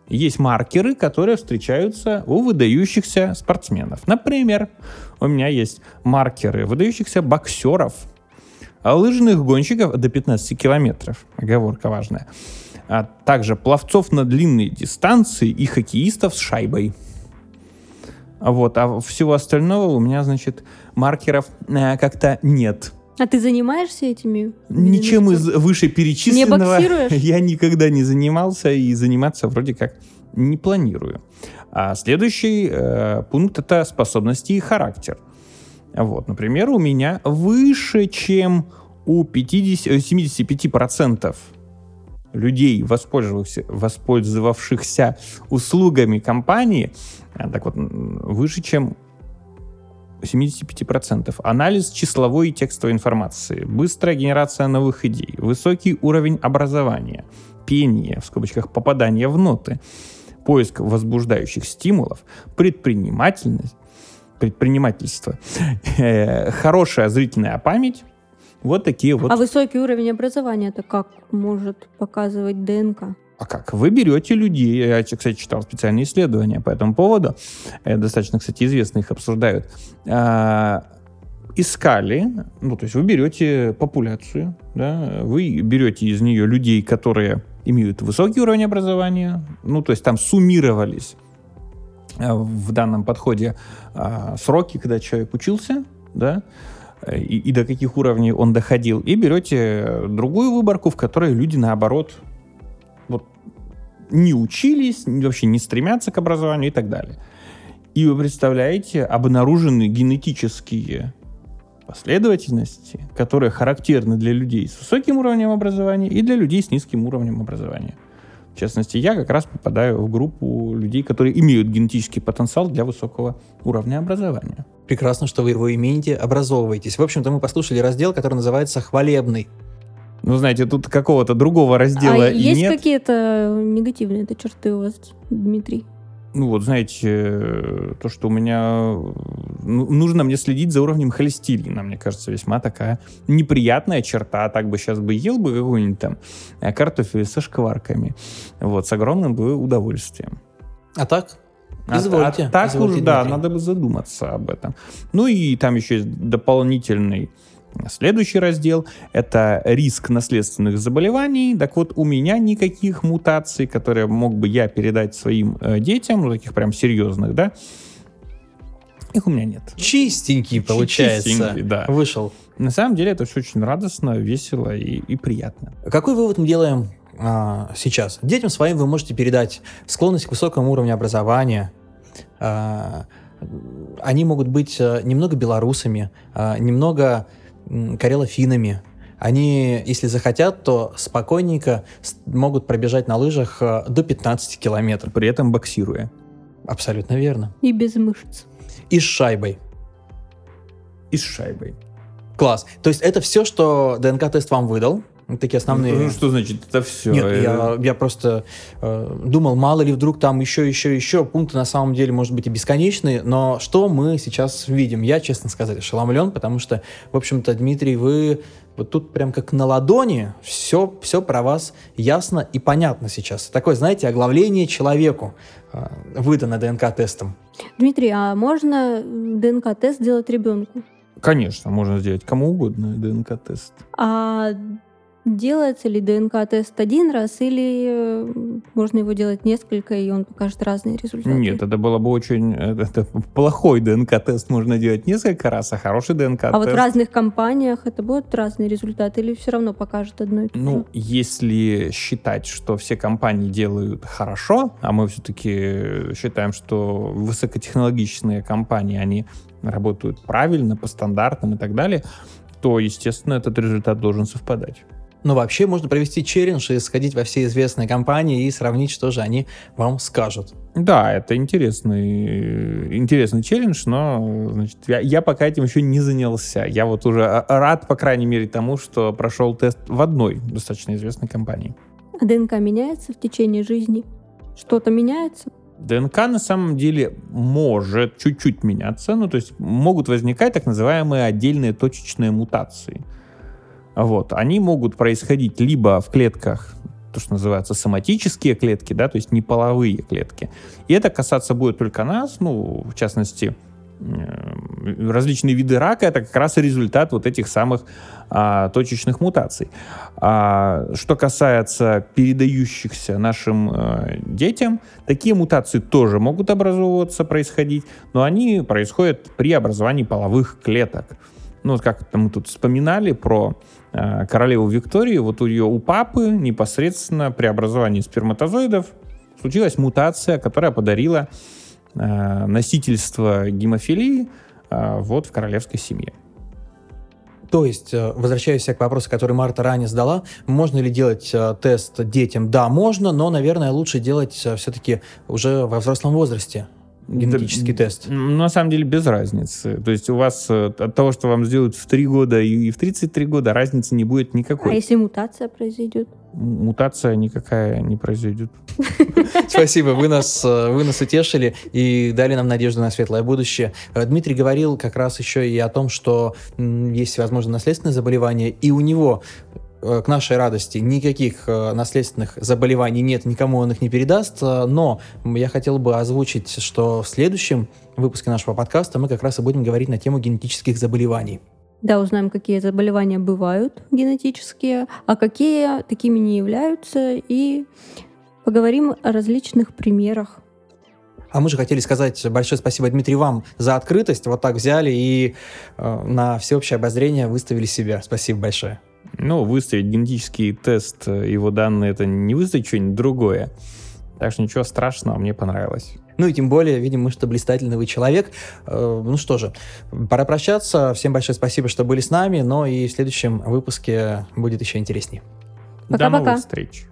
есть 0.09 0.39
маркеры, 0.39 0.95
которые 0.95 1.37
встречаются 1.37 2.25
у 2.27 2.43
выдающихся 2.43 3.35
спортсменов. 3.35 4.07
Например, 4.07 4.69
у 5.21 5.27
меня 5.27 5.49
есть 5.49 5.81
маркеры 6.03 6.67
выдающихся 6.67 7.23
боксеров, 7.23 7.95
а 8.83 8.95
лыжных 8.95 9.45
гонщиков 9.45 9.97
до 9.97 10.09
15 10.09 10.59
километров. 10.59 11.27
Оговорка 11.37 11.91
важная. 11.91 12.27
А 12.89 13.05
также 13.05 13.55
пловцов 13.55 14.13
на 14.13 14.25
длинные 14.25 14.71
дистанции 14.71 15.51
и 15.51 15.67
хоккеистов 15.67 16.35
с 16.35 16.39
шайбой. 16.39 16.95
Вот, 18.41 18.79
а 18.79 19.01
всего 19.01 19.33
остального 19.33 19.91
у 19.91 20.01
меня, 20.01 20.23
значит, 20.25 20.63
маркеров 20.95 21.47
э, 21.69 21.97
как-то 21.99 22.39
нет. 22.43 22.93
А 23.19 23.27
ты 23.27 23.41
занимаешься 23.41 24.07
этими? 24.07 24.53
Ничем 24.69 25.31
из 25.31 25.45
вышеперечисленного 25.49 26.81
не 26.81 27.17
я 27.17 27.41
никогда 27.41 27.91
не 27.91 28.05
занимался 28.05 28.71
и 28.71 28.95
заниматься 28.95 29.49
вроде 29.49 29.75
как 29.75 29.95
не 30.35 30.57
планирую. 30.57 31.21
А 31.73 31.95
следующий 31.97 32.69
э, 32.71 33.23
пункт 33.31 33.59
это 33.59 33.85
способности 33.85 34.53
и 34.53 34.61
характер. 34.61 35.19
Вот, 35.95 36.29
например, 36.29 36.71
у 36.71 36.79
меня 36.79 37.21
выше, 37.25 38.07
чем 38.07 38.67
у 39.05 39.25
50, 39.25 39.95
75% 39.95 41.35
людей, 42.33 42.83
воспользовавшихся, 42.83 43.65
воспользовавшихся 43.69 45.17
услугами 45.51 46.19
компании, 46.19 46.93
э, 47.35 47.49
так 47.51 47.65
вот, 47.65 47.75
выше, 47.77 48.63
чем 48.63 48.97
75%. 50.23 51.41
Анализ 51.45 51.91
числовой 51.91 52.49
и 52.49 52.53
текстовой 52.53 52.93
информации, 52.93 53.65
быстрая 53.65 54.17
генерация 54.17 54.67
новых 54.67 55.05
идей, 55.05 55.35
высокий 55.39 55.99
уровень 56.03 56.39
образования, 56.43 57.25
пение, 57.67 58.21
в 58.21 58.25
скобочках, 58.25 58.73
попадание 58.73 59.29
в 59.29 59.39
ноты, 59.39 59.81
поиск 60.45 60.81
возбуждающих 60.81 61.65
стимулов, 61.65 62.25
предпринимательность, 62.57 63.77
предпринимательство, 64.41 65.39
э, 65.99 66.51
хорошая 66.51 67.09
зрительная 67.09 67.59
память, 67.59 68.05
вот 68.63 68.85
такие 68.85 69.17
вот. 69.17 69.31
А 69.31 69.37
высокий 69.37 69.79
уровень 69.79 70.11
образования 70.11 70.69
это 70.69 70.83
как 70.83 71.09
может 71.31 71.89
показывать 71.99 72.65
ДНК? 72.65 73.17
А 73.39 73.47
как? 73.47 73.73
Вы 73.73 73.91
берете 73.91 74.35
людей, 74.35 74.89
я, 74.89 75.03
кстати, 75.03 75.35
читал 75.35 75.63
специальные 75.63 76.03
исследования 76.03 76.61
по 76.61 76.71
этому 76.71 76.95
поводу, 76.95 77.37
э, 77.85 77.97
достаточно, 77.97 78.41
кстати, 78.41 78.65
известно, 78.65 78.99
их 78.99 79.13
обсуждают, 79.13 79.71
а, 80.07 80.85
искали, 81.55 82.27
ну, 82.61 82.77
то 82.77 82.85
есть 82.85 82.97
вы 82.97 83.05
берете 83.05 83.77
популяцию, 83.79 84.57
да, 84.75 85.21
вы 85.23 85.61
берете 85.61 86.07
из 86.07 86.21
нее 86.21 86.47
людей, 86.47 86.83
которые 86.83 87.45
имеют 87.65 88.03
высокий 88.03 88.41
уровень 88.41 88.65
образования, 88.65 89.45
ну, 89.63 89.83
то 89.83 89.93
есть 89.93 90.03
там 90.03 90.19
суммировались 90.19 91.17
э, 92.19 92.33
в 92.33 92.73
данном 92.73 93.05
подходе 93.05 93.57
а, 93.95 94.37
сроки, 94.37 94.79
когда 94.79 94.99
человек 94.99 95.33
учился, 95.33 95.85
да, 96.13 96.43
и, 97.07 97.39
и 97.39 97.53
до 97.53 97.65
каких 97.65 97.97
уровней 97.97 98.33
он 98.33 98.53
доходил, 98.53 99.01
и 99.01 99.15
берете 99.15 100.03
другую 100.09 100.53
выборку, 100.53 100.91
в 100.91 100.97
которой 100.97 101.33
люди, 101.33 101.57
наоборот, 101.57 102.21
вот, 103.09 103.25
не 104.11 104.35
учились, 104.35 105.05
вообще 105.07 105.47
не 105.47 105.59
стремятся 105.59 106.11
к 106.11 106.19
образованию 106.19 106.71
и 106.71 106.75
так 106.75 106.89
далее. 106.89 107.19
И 107.95 108.07
вы 108.07 108.19
представляете, 108.19 109.05
обнаружены 109.05 109.89
генетические 109.89 111.15
последовательности, 111.87 113.01
которые 113.17 113.51
характерны 113.51 114.17
для 114.17 114.33
людей 114.33 114.69
с 114.69 114.79
высоким 114.79 115.19
уровнем 115.19 115.51
образования 115.51 116.09
и 116.09 116.21
для 116.23 116.37
людей 116.37 116.63
с 116.63 116.71
низким 116.71 117.07
уровнем 117.07 117.41
образования. 117.41 117.97
В 118.55 118.61
частности, 118.61 118.99
я 118.99 119.15
как 119.15 119.31
раз 119.31 119.47
попадаю 119.47 120.03
в 120.03 120.11
группу 120.11 120.75
людей, 120.75 121.03
которые 121.03 121.39
имеют 121.41 121.69
генетический 121.69 122.21
потенциал 122.21 122.69
для 122.69 122.85
высокого 122.85 123.41
уровня 123.65 123.99
образования. 123.99 124.67
Прекрасно, 124.89 125.27
что 125.27 125.43
вы 125.43 125.51
его 125.51 125.73
имеете, 125.75 126.17
образовываетесь. 126.17 126.99
В 126.99 127.03
общем-то, 127.03 127.31
мы 127.31 127.41
послушали 127.41 127.79
раздел, 127.79 128.15
который 128.15 128.35
называется 128.35 128.81
«Хвалебный». 128.81 129.49
Ну, 130.23 130.37
знаете, 130.37 130.65
тут 130.65 130.89
какого-то 130.89 131.35
другого 131.35 131.79
раздела 131.79 132.25
а 132.25 132.31
и 132.31 132.39
есть 132.39 132.61
нет. 132.61 132.73
какие-то 132.73 133.55
негативные 133.63 134.25
это 134.25 134.35
черты 134.35 134.75
у 134.75 134.81
вас, 134.81 134.95
Дмитрий? 135.31 135.87
Ну 136.35 136.49
вот, 136.49 136.63
знаете, 136.63 137.97
то, 138.01 138.09
что 138.09 138.29
у 138.29 138.31
меня... 138.31 138.95
ну, 139.63 139.91
Нужно 139.91 140.25
мне 140.25 140.37
следить 140.37 140.73
за 140.73 140.83
уровнем 140.83 141.11
холестерина, 141.11 141.83
мне 141.83 141.97
кажется, 141.97 142.31
весьма 142.31 142.59
такая 142.59 142.99
неприятная 143.27 144.03
черта. 144.03 144.49
Так 144.49 144.69
бы 144.69 144.79
сейчас 144.79 144.99
бы 144.99 145.15
ел 145.15 145.39
бы 145.39 145.55
какой-нибудь 145.55 145.99
там 145.99 146.19
э, 146.61 146.73
картофель 146.73 147.25
со 147.25 147.41
шкварками. 147.41 148.15
Вот, 148.61 148.87
с 148.87 148.93
огромным 148.93 149.35
бы 149.35 149.55
удовольствием. 149.55 150.41
А 150.97 151.07
так? 151.07 151.39
А- 151.89 151.99
Извольте. 151.99 152.45
а 152.45 152.51
так 152.51 152.71
извольте, 152.71 152.99
уж, 152.99 153.05
да, 153.05 153.23
Дмитрий. 153.23 153.37
надо 153.37 153.51
бы 153.51 153.59
задуматься 153.59 154.31
об 154.31 154.51
этом. 154.51 154.75
Ну 155.13 155.27
и 155.27 155.57
там 155.57 155.75
еще 155.75 155.97
есть 155.97 156.09
дополнительный 156.09 157.31
следующий 157.91 158.39
раздел. 158.39 158.87
Это 159.13 159.63
риск 159.65 160.11
наследственных 160.11 160.79
заболеваний. 160.79 161.57
Так 161.57 161.77
вот, 161.77 161.93
у 161.97 162.05
меня 162.05 162.39
никаких 162.39 163.03
мутаций, 163.03 163.67
которые 163.67 164.07
мог 164.07 164.35
бы 164.35 164.49
я 164.49 164.69
передать 164.69 165.15
своим 165.15 165.59
э, 165.61 165.79
детям, 165.79 166.23
ну, 166.23 166.31
таких 166.31 166.55
прям 166.55 166.73
серьезных, 166.73 167.35
да, 167.35 167.53
их 169.15 169.27
у 169.27 169.31
меня 169.31 169.45
нет. 169.45 169.63
Чистенький, 169.77 170.61
получается. 170.61 171.29
Чистенький, 171.29 171.63
да. 171.63 171.87
Вышел. 171.89 172.33
На 172.59 172.71
самом 172.71 172.95
деле 172.95 173.13
это 173.13 173.25
все 173.25 173.41
очень 173.41 173.63
радостно, 173.63 174.19
весело 174.19 174.75
и, 174.75 174.99
и 175.09 175.17
приятно. 175.17 175.73
Какой 175.91 176.15
вывод 176.15 176.39
мы 176.39 176.47
делаем 176.47 176.91
а, 177.19 177.73
сейчас? 177.75 178.19
Детям 178.23 178.51
своим 178.51 178.77
вы 178.77 178.87
можете 178.87 179.15
передать 179.15 179.63
склонность 179.87 180.27
к 180.27 180.31
высокому 180.31 180.71
уровню 180.71 180.93
образования. 180.93 181.73
А, 182.41 183.07
они 184.01 184.25
могут 184.25 184.49
быть 184.49 184.79
а, 184.81 185.01
немного 185.03 185.37
белорусами, 185.37 186.11
а, 186.35 186.59
немного 186.59 187.27
карелофинами. 187.99 188.83
Они, 189.19 189.83
если 189.85 190.07
захотят, 190.07 190.63
то 190.63 190.93
спокойненько 190.97 191.85
могут 192.27 192.67
пробежать 192.67 193.09
на 193.09 193.17
лыжах 193.17 193.59
а, 193.61 193.85
до 193.89 194.03
15 194.03 194.59
километров. 194.59 195.13
При 195.13 195.29
этом 195.29 195.53
боксируя. 195.53 196.11
Абсолютно 196.67 197.15
верно. 197.15 197.55
И 197.63 197.73
без 197.73 197.97
мышц. 197.97 198.45
И 198.91 199.01
с 199.01 199.03
шайбой. 199.03 199.59
И 201.11 201.17
с 201.17 201.23
шайбой. 201.23 201.75
Класс. 202.37 202.67
То 202.83 202.89
есть 202.89 203.01
это 203.01 203.21
все, 203.21 203.45
что 203.45 203.97
ДНК-тест 203.99 204.51
вам 204.51 204.69
выдал. 204.69 205.03
Вот 205.29 205.41
Такие 205.41 205.59
основные... 205.59 205.95
Ну, 205.95 206.11
что 206.11 206.31
значит 206.31 206.63
это 206.67 206.81
все? 206.81 207.13
Нет, 207.13 207.43
я, 207.43 207.77
я 207.79 207.95
просто 207.95 208.45
э, 208.81 209.21
думал, 209.27 209.57
мало 209.57 209.83
ли 209.83 209.93
вдруг 209.93 210.19
там 210.19 210.41
еще, 210.41 210.67
еще, 210.67 210.95
еще. 210.97 211.23
Пункты 211.27 211.59
на 211.59 211.67
самом 211.67 211.95
деле, 211.95 212.13
может 212.13 212.33
быть, 212.35 212.47
и 212.47 212.51
бесконечные. 212.51 213.23
Но 213.23 213.59
что 213.61 213.91
мы 213.91 214.17
сейчас 214.17 214.69
видим? 214.69 215.03
Я, 215.03 215.21
честно 215.21 215.51
сказать, 215.51 215.79
ошеломлен, 215.79 216.31
потому 216.31 216.59
что, 216.59 216.83
в 217.13 217.17
общем-то, 217.17 217.53
Дмитрий, 217.55 217.97
вы 217.97 218.41
вот 218.79 218.89
тут 218.89 219.13
прям 219.13 219.33
как 219.33 219.53
на 219.53 219.67
ладони 219.67 220.33
все, 220.41 220.95
все 221.03 221.21
про 221.21 221.43
вас 221.43 221.75
ясно 221.97 222.49
и 222.53 222.59
понятно 222.59 223.11
сейчас. 223.11 223.49
Такое, 223.49 223.75
знаете, 223.75 224.09
оглавление 224.09 224.67
человеку 224.67 225.35
э, 225.75 225.89
выдано 226.17 226.57
ДНК-тестом. 226.57 227.37
Дмитрий, 227.77 228.11
а 228.11 228.35
можно 228.35 229.03
ДНК-тест 229.03 230.01
сделать 230.01 230.31
ребенку? 230.31 230.83
Конечно, 231.21 231.71
можно 231.71 231.99
сделать 231.99 232.25
кому 232.25 232.51
угодно 232.51 232.95
ДНК-тест. 232.97 233.75
А 233.97 234.53
делается 235.37 235.89
ли 235.89 236.01
ДНК-тест 236.01 236.79
один 236.81 237.11
раз 237.11 237.41
или 237.41 237.87
э, 237.89 238.59
можно 238.75 238.99
его 238.99 239.13
делать 239.13 239.45
несколько, 239.45 239.95
и 239.95 240.11
он 240.11 240.25
покажет 240.25 240.63
разные 240.63 240.97
результаты? 240.97 241.37
Нет, 241.37 241.63
это 241.63 241.77
было 241.77 241.99
бы 241.99 242.11
очень... 242.11 242.55
Это, 242.55 242.83
это 242.83 243.05
плохой 243.35 243.81
ДНК-тест 243.81 244.51
можно 244.51 244.79
делать 244.79 245.07
несколько 245.07 245.51
раз, 245.51 245.73
а 245.73 245.79
хороший 245.79 246.15
ДНК-тест... 246.15 246.55
А 246.55 246.59
вот 246.59 246.71
в 246.71 246.75
разных 246.75 247.11
компаниях 247.11 247.87
это 247.87 248.03
будут 248.03 248.35
разные 248.35 248.69
результаты 248.69 249.21
или 249.21 249.35
все 249.35 249.53
равно 249.53 249.73
покажет 249.73 250.21
одно 250.21 250.43
и 250.43 250.49
то 250.49 250.59
же? 250.59 250.65
Ну, 250.65 250.87
если 250.93 251.91
считать, 251.93 252.47
что 252.47 252.77
все 252.77 252.97
компании 252.97 253.51
делают 253.51 254.05
хорошо, 254.05 254.75
а 254.81 254.93
мы 254.93 255.07
все-таки 255.09 256.15
считаем, 256.15 256.53
что 256.53 257.13
высокотехнологичные 257.15 258.43
компании, 258.43 258.99
они 258.99 259.27
работают 259.63 260.21
правильно, 260.23 260.77
по 260.77 260.87
стандартам 260.87 261.55
и 261.55 261.57
так 261.57 261.75
далее, 261.75 262.03
то, 262.61 262.79
естественно, 262.79 263.35
этот 263.35 263.59
результат 263.59 264.01
должен 264.01 264.27
совпадать. 264.27 264.85
Но 265.25 265.35
вообще 265.35 265.67
можно 265.67 265.89
провести 265.89 266.25
челлендж 266.25 266.71
и 266.73 266.79
сходить 266.79 267.15
во 267.15 267.25
все 267.25 267.45
известные 267.45 267.89
компании 267.89 268.47
и 268.47 268.51
сравнить, 268.51 268.91
что 268.91 269.11
же 269.11 269.21
они 269.21 269.47
вам 269.77 269.99
скажут. 269.99 270.55
Да, 270.75 271.13
это 271.13 271.35
интересный, 271.35 272.97
интересный 272.97 273.43
челлендж, 273.43 273.83
но 273.87 274.51
значит, 274.53 274.79
я, 274.87 275.01
я 275.01 275.23
пока 275.23 275.47
этим 275.47 275.65
еще 275.65 275.83
не 275.83 276.01
занялся. 276.01 276.65
Я 276.65 276.87
вот 276.87 277.05
уже 277.05 277.25
а, 277.25 277.45
рад, 277.49 277.89
по 277.89 277.97
крайней 277.97 278.27
мере, 278.27 278.47
тому, 278.47 278.77
что 278.77 279.13
прошел 279.13 279.55
тест 279.55 279.79
в 279.89 280.01
одной 280.01 280.37
достаточно 280.37 280.95
известной 280.95 281.29
компании. 281.29 281.75
А 282.21 282.25
ДНК 282.25 282.53
меняется 282.53 283.13
в 283.13 283.19
течение 283.19 283.63
жизни? 283.63 284.05
Что-то 284.57 284.91
меняется? 284.91 285.51
ДНК 285.79 286.17
на 286.17 286.39
самом 286.39 286.77
деле 286.77 287.15
может 287.31 288.19
чуть-чуть 288.19 288.65
меняться, 288.65 289.15
ну 289.15 289.29
то 289.29 289.37
есть 289.37 289.59
могут 289.59 290.09
возникать 290.09 290.53
так 290.53 290.67
называемые 290.67 291.25
отдельные 291.25 291.73
точечные 291.73 292.31
мутации. 292.31 293.03
Вот, 293.99 294.33
они 294.33 294.61
могут 294.61 294.97
происходить 294.97 295.59
либо 295.59 296.01
в 296.01 296.09
клетках, 296.09 296.73
то, 297.13 297.19
что 297.19 297.33
называется 297.33 297.75
соматические 297.75 298.55
клетки, 298.55 298.93
да, 298.93 299.09
то 299.09 299.17
есть 299.17 299.33
неполовые 299.33 299.97
клетки. 299.97 300.51
И 300.87 300.95
это 300.95 301.11
касаться 301.11 301.53
будет 301.53 301.79
только 301.79 302.05
нас, 302.05 302.37
ну, 302.39 302.87
в 302.89 302.95
частности, 302.95 303.57
различные 304.01 305.57
виды 305.57 305.81
рака 305.81 306.07
это 306.07 306.21
как 306.21 306.37
раз 306.37 306.59
и 306.59 306.63
результат 306.63 307.11
вот 307.11 307.27
этих 307.27 307.49
самых 307.49 307.83
а, 308.31 308.69
точечных 308.69 309.21
мутаций. 309.21 309.69
А, 310.17 310.87
что 310.95 311.17
касается 311.17 312.07
передающихся 312.15 313.19
нашим 313.19 313.73
э, 313.73 314.21
детям, 314.25 314.81
такие 315.07 315.35
мутации 315.35 315.81
тоже 315.81 316.21
могут 316.21 316.51
образовываться, 316.51 317.25
происходить, 317.25 317.85
но 318.13 318.23
они 318.23 318.63
происходят 318.63 319.29
при 319.37 319.53
образовании 319.55 320.05
половых 320.05 320.61
клеток. 320.63 321.07
Ну, 321.65 321.73
вот 321.73 321.83
как 321.83 322.01
мы 322.13 322.31
тут 322.31 322.47
вспоминали 322.47 323.13
про 323.13 323.57
королеву 323.93 324.69
Викторию, 324.69 325.25
вот 325.25 325.41
у 325.41 325.47
ее 325.47 325.65
у 325.65 325.79
папы 325.79 326.29
непосредственно 326.31 327.31
при 327.31 327.47
образовании 327.47 328.01
сперматозоидов 328.01 328.87
случилась 329.41 329.79
мутация, 329.79 330.39
которая 330.39 330.71
подарила 330.71 331.29
э, 331.95 332.47
носительство 332.47 333.51
гемофилии 333.51 334.29
э, 334.71 334.99
вот 335.01 335.27
в 335.27 335.33
королевской 335.33 335.79
семье. 335.79 336.13
То 337.51 337.65
есть, 337.65 337.95
э, 337.95 338.13
возвращаясь 338.15 338.67
к 338.67 338.81
вопросу, 338.81 339.09
который 339.09 339.33
Марта 339.33 339.63
ранее 339.63 339.89
задала, 339.89 340.23
можно 340.47 340.79
ли 340.79 340.91
делать 340.91 341.31
э, 341.33 341.55
тест 341.61 342.05
детям? 342.05 342.51
Да, 342.51 342.69
можно, 342.69 343.13
но, 343.13 343.31
наверное, 343.31 343.71
лучше 343.71 344.01
делать 344.01 344.33
все-таки 344.33 345.01
уже 345.29 345.67
во 345.67 345.81
взрослом 345.81 346.13
возрасте. 346.13 346.67
Генетический 347.09 347.73
тест? 347.75 348.09
На 348.09 348.49
самом 348.49 348.71
деле 348.71 348.85
без 348.85 349.07
разницы. 349.07 349.81
То 349.83 349.91
есть 349.91 350.09
у 350.11 350.17
вас 350.17 350.47
э, 350.51 350.67
от 350.79 350.95
того, 350.95 351.13
что 351.13 351.29
вам 351.29 351.45
сделают 351.45 351.75
в 351.75 351.87
3 351.87 352.07
года 352.07 352.41
и 352.41 352.71
в 352.71 352.77
33 352.77 353.27
года, 353.27 353.53
разницы 353.53 353.95
не 353.95 354.05
будет 354.05 354.35
А 354.35 354.39
никакой. 354.39 354.75
если 354.75 354.95
мутация 354.95 355.49
произойдет? 355.49 356.09
Мутация 356.35 357.17
никакая 357.17 357.81
не 357.81 357.97
произойдет. 357.97 358.51
Спасибо, 359.49 359.91
вы 359.91 360.09
нас, 360.09 360.45
э, 360.45 360.71
вы 360.71 360.85
нас 360.85 361.01
утешили 361.01 361.55
и 361.73 362.13
дали 362.15 362.35
нам 362.35 362.47
надежду 362.47 362.81
на 362.81 362.91
светлое 362.91 363.23
будущее. 363.23 363.73
Э, 363.95 364.05
Дмитрий 364.05 364.35
говорил 364.35 364.77
как 364.77 364.95
раз 364.97 365.19
еще 365.19 365.49
и 365.49 365.59
о 365.59 365.69
том, 365.69 365.89
что 365.89 366.35
есть, 366.59 367.19
возможно, 367.19 367.53
наследственные 367.53 367.95
заболевания, 367.95 368.51
и 368.51 368.71
у 368.71 368.81
него 368.81 369.23
к 369.81 370.09
нашей 370.09 370.37
радости 370.37 370.79
никаких 370.79 371.49
э, 371.49 371.73
наследственных 371.73 372.33
заболеваний 372.37 373.03
нет, 373.03 373.25
никому 373.25 373.59
он 373.59 373.71
их 373.71 373.81
не 373.81 373.89
передаст, 373.89 374.43
э, 374.43 374.67
но 374.67 375.01
я 375.25 375.49
хотел 375.49 375.79
бы 375.79 375.97
озвучить, 375.97 376.49
что 376.63 377.03
в 377.03 377.09
следующем 377.09 377.69
выпуске 377.97 378.31
нашего 378.31 378.55
подкаста 378.55 378.99
мы 378.99 379.09
как 379.09 379.23
раз 379.23 379.39
и 379.39 379.43
будем 379.43 379.63
говорить 379.63 379.89
на 379.89 379.99
тему 379.99 380.19
генетических 380.19 380.79
заболеваний. 380.79 381.41
Да, 381.81 382.01
узнаем, 382.01 382.29
какие 382.29 382.59
заболевания 382.59 383.21
бывают 383.21 383.83
генетические, 383.93 384.87
а 385.07 385.15
какие 385.15 385.83
такими 385.83 386.19
не 386.19 386.37
являются, 386.37 387.15
и 387.15 387.67
поговорим 388.45 388.97
о 389.03 389.13
различных 389.13 389.75
примерах. 389.75 390.41
А 391.31 391.41
мы 391.41 391.51
же 391.51 391.57
хотели 391.57 391.81
сказать 391.81 392.27
большое 392.31 392.59
спасибо, 392.59 392.89
Дмитрий, 392.89 393.15
вам 393.15 393.45
за 393.59 393.77
открытость. 393.77 394.27
Вот 394.27 394.41
так 394.41 394.57
взяли 394.57 394.91
и 394.91 395.37
э, 395.77 396.03
на 396.05 396.39
всеобщее 396.39 396.77
обозрение 396.77 397.29
выставили 397.29 397.67
себя. 397.67 398.01
Спасибо 398.03 398.41
большое. 398.41 398.81
Ну, 399.17 399.45
выставить 399.45 399.87
генетический 399.87 400.53
тест, 400.53 401.09
э, 401.09 401.31
его 401.31 401.51
данные, 401.51 401.91
это 401.93 402.07
не 402.07 402.35
выставить 402.35 402.67
что-нибудь 402.67 402.95
другое. 402.95 403.51
Так 404.19 404.33
что 404.33 404.43
ничего 404.43 404.65
страшного, 404.65 405.19
мне 405.19 405.33
понравилось. 405.35 405.95
Ну 406.19 406.27
и 406.27 406.33
тем 406.33 406.49
более, 406.49 406.81
видим 406.81 407.03
мы, 407.03 407.11
что 407.13 407.29
блистательный 407.29 407.77
вы 407.77 407.87
человек. 407.87 408.31
Э, 408.67 409.03
Ну 409.05 409.17
что 409.17 409.39
же, 409.39 409.53
пора 410.11 410.25
прощаться. 410.25 410.93
Всем 410.95 411.13
большое 411.13 411.35
спасибо, 411.35 411.69
что 411.69 411.85
были 411.85 412.01
с 412.01 412.11
нами. 412.11 412.41
Но 412.41 412.67
и 412.67 412.89
в 412.89 412.93
следующем 412.93 413.39
выпуске 413.39 414.27
будет 414.37 414.61
еще 414.61 414.79
интереснее. 414.79 415.23
До 415.89 415.95
Пока-пока. 415.99 416.19
новых 416.19 416.41
встреч. 416.41 416.87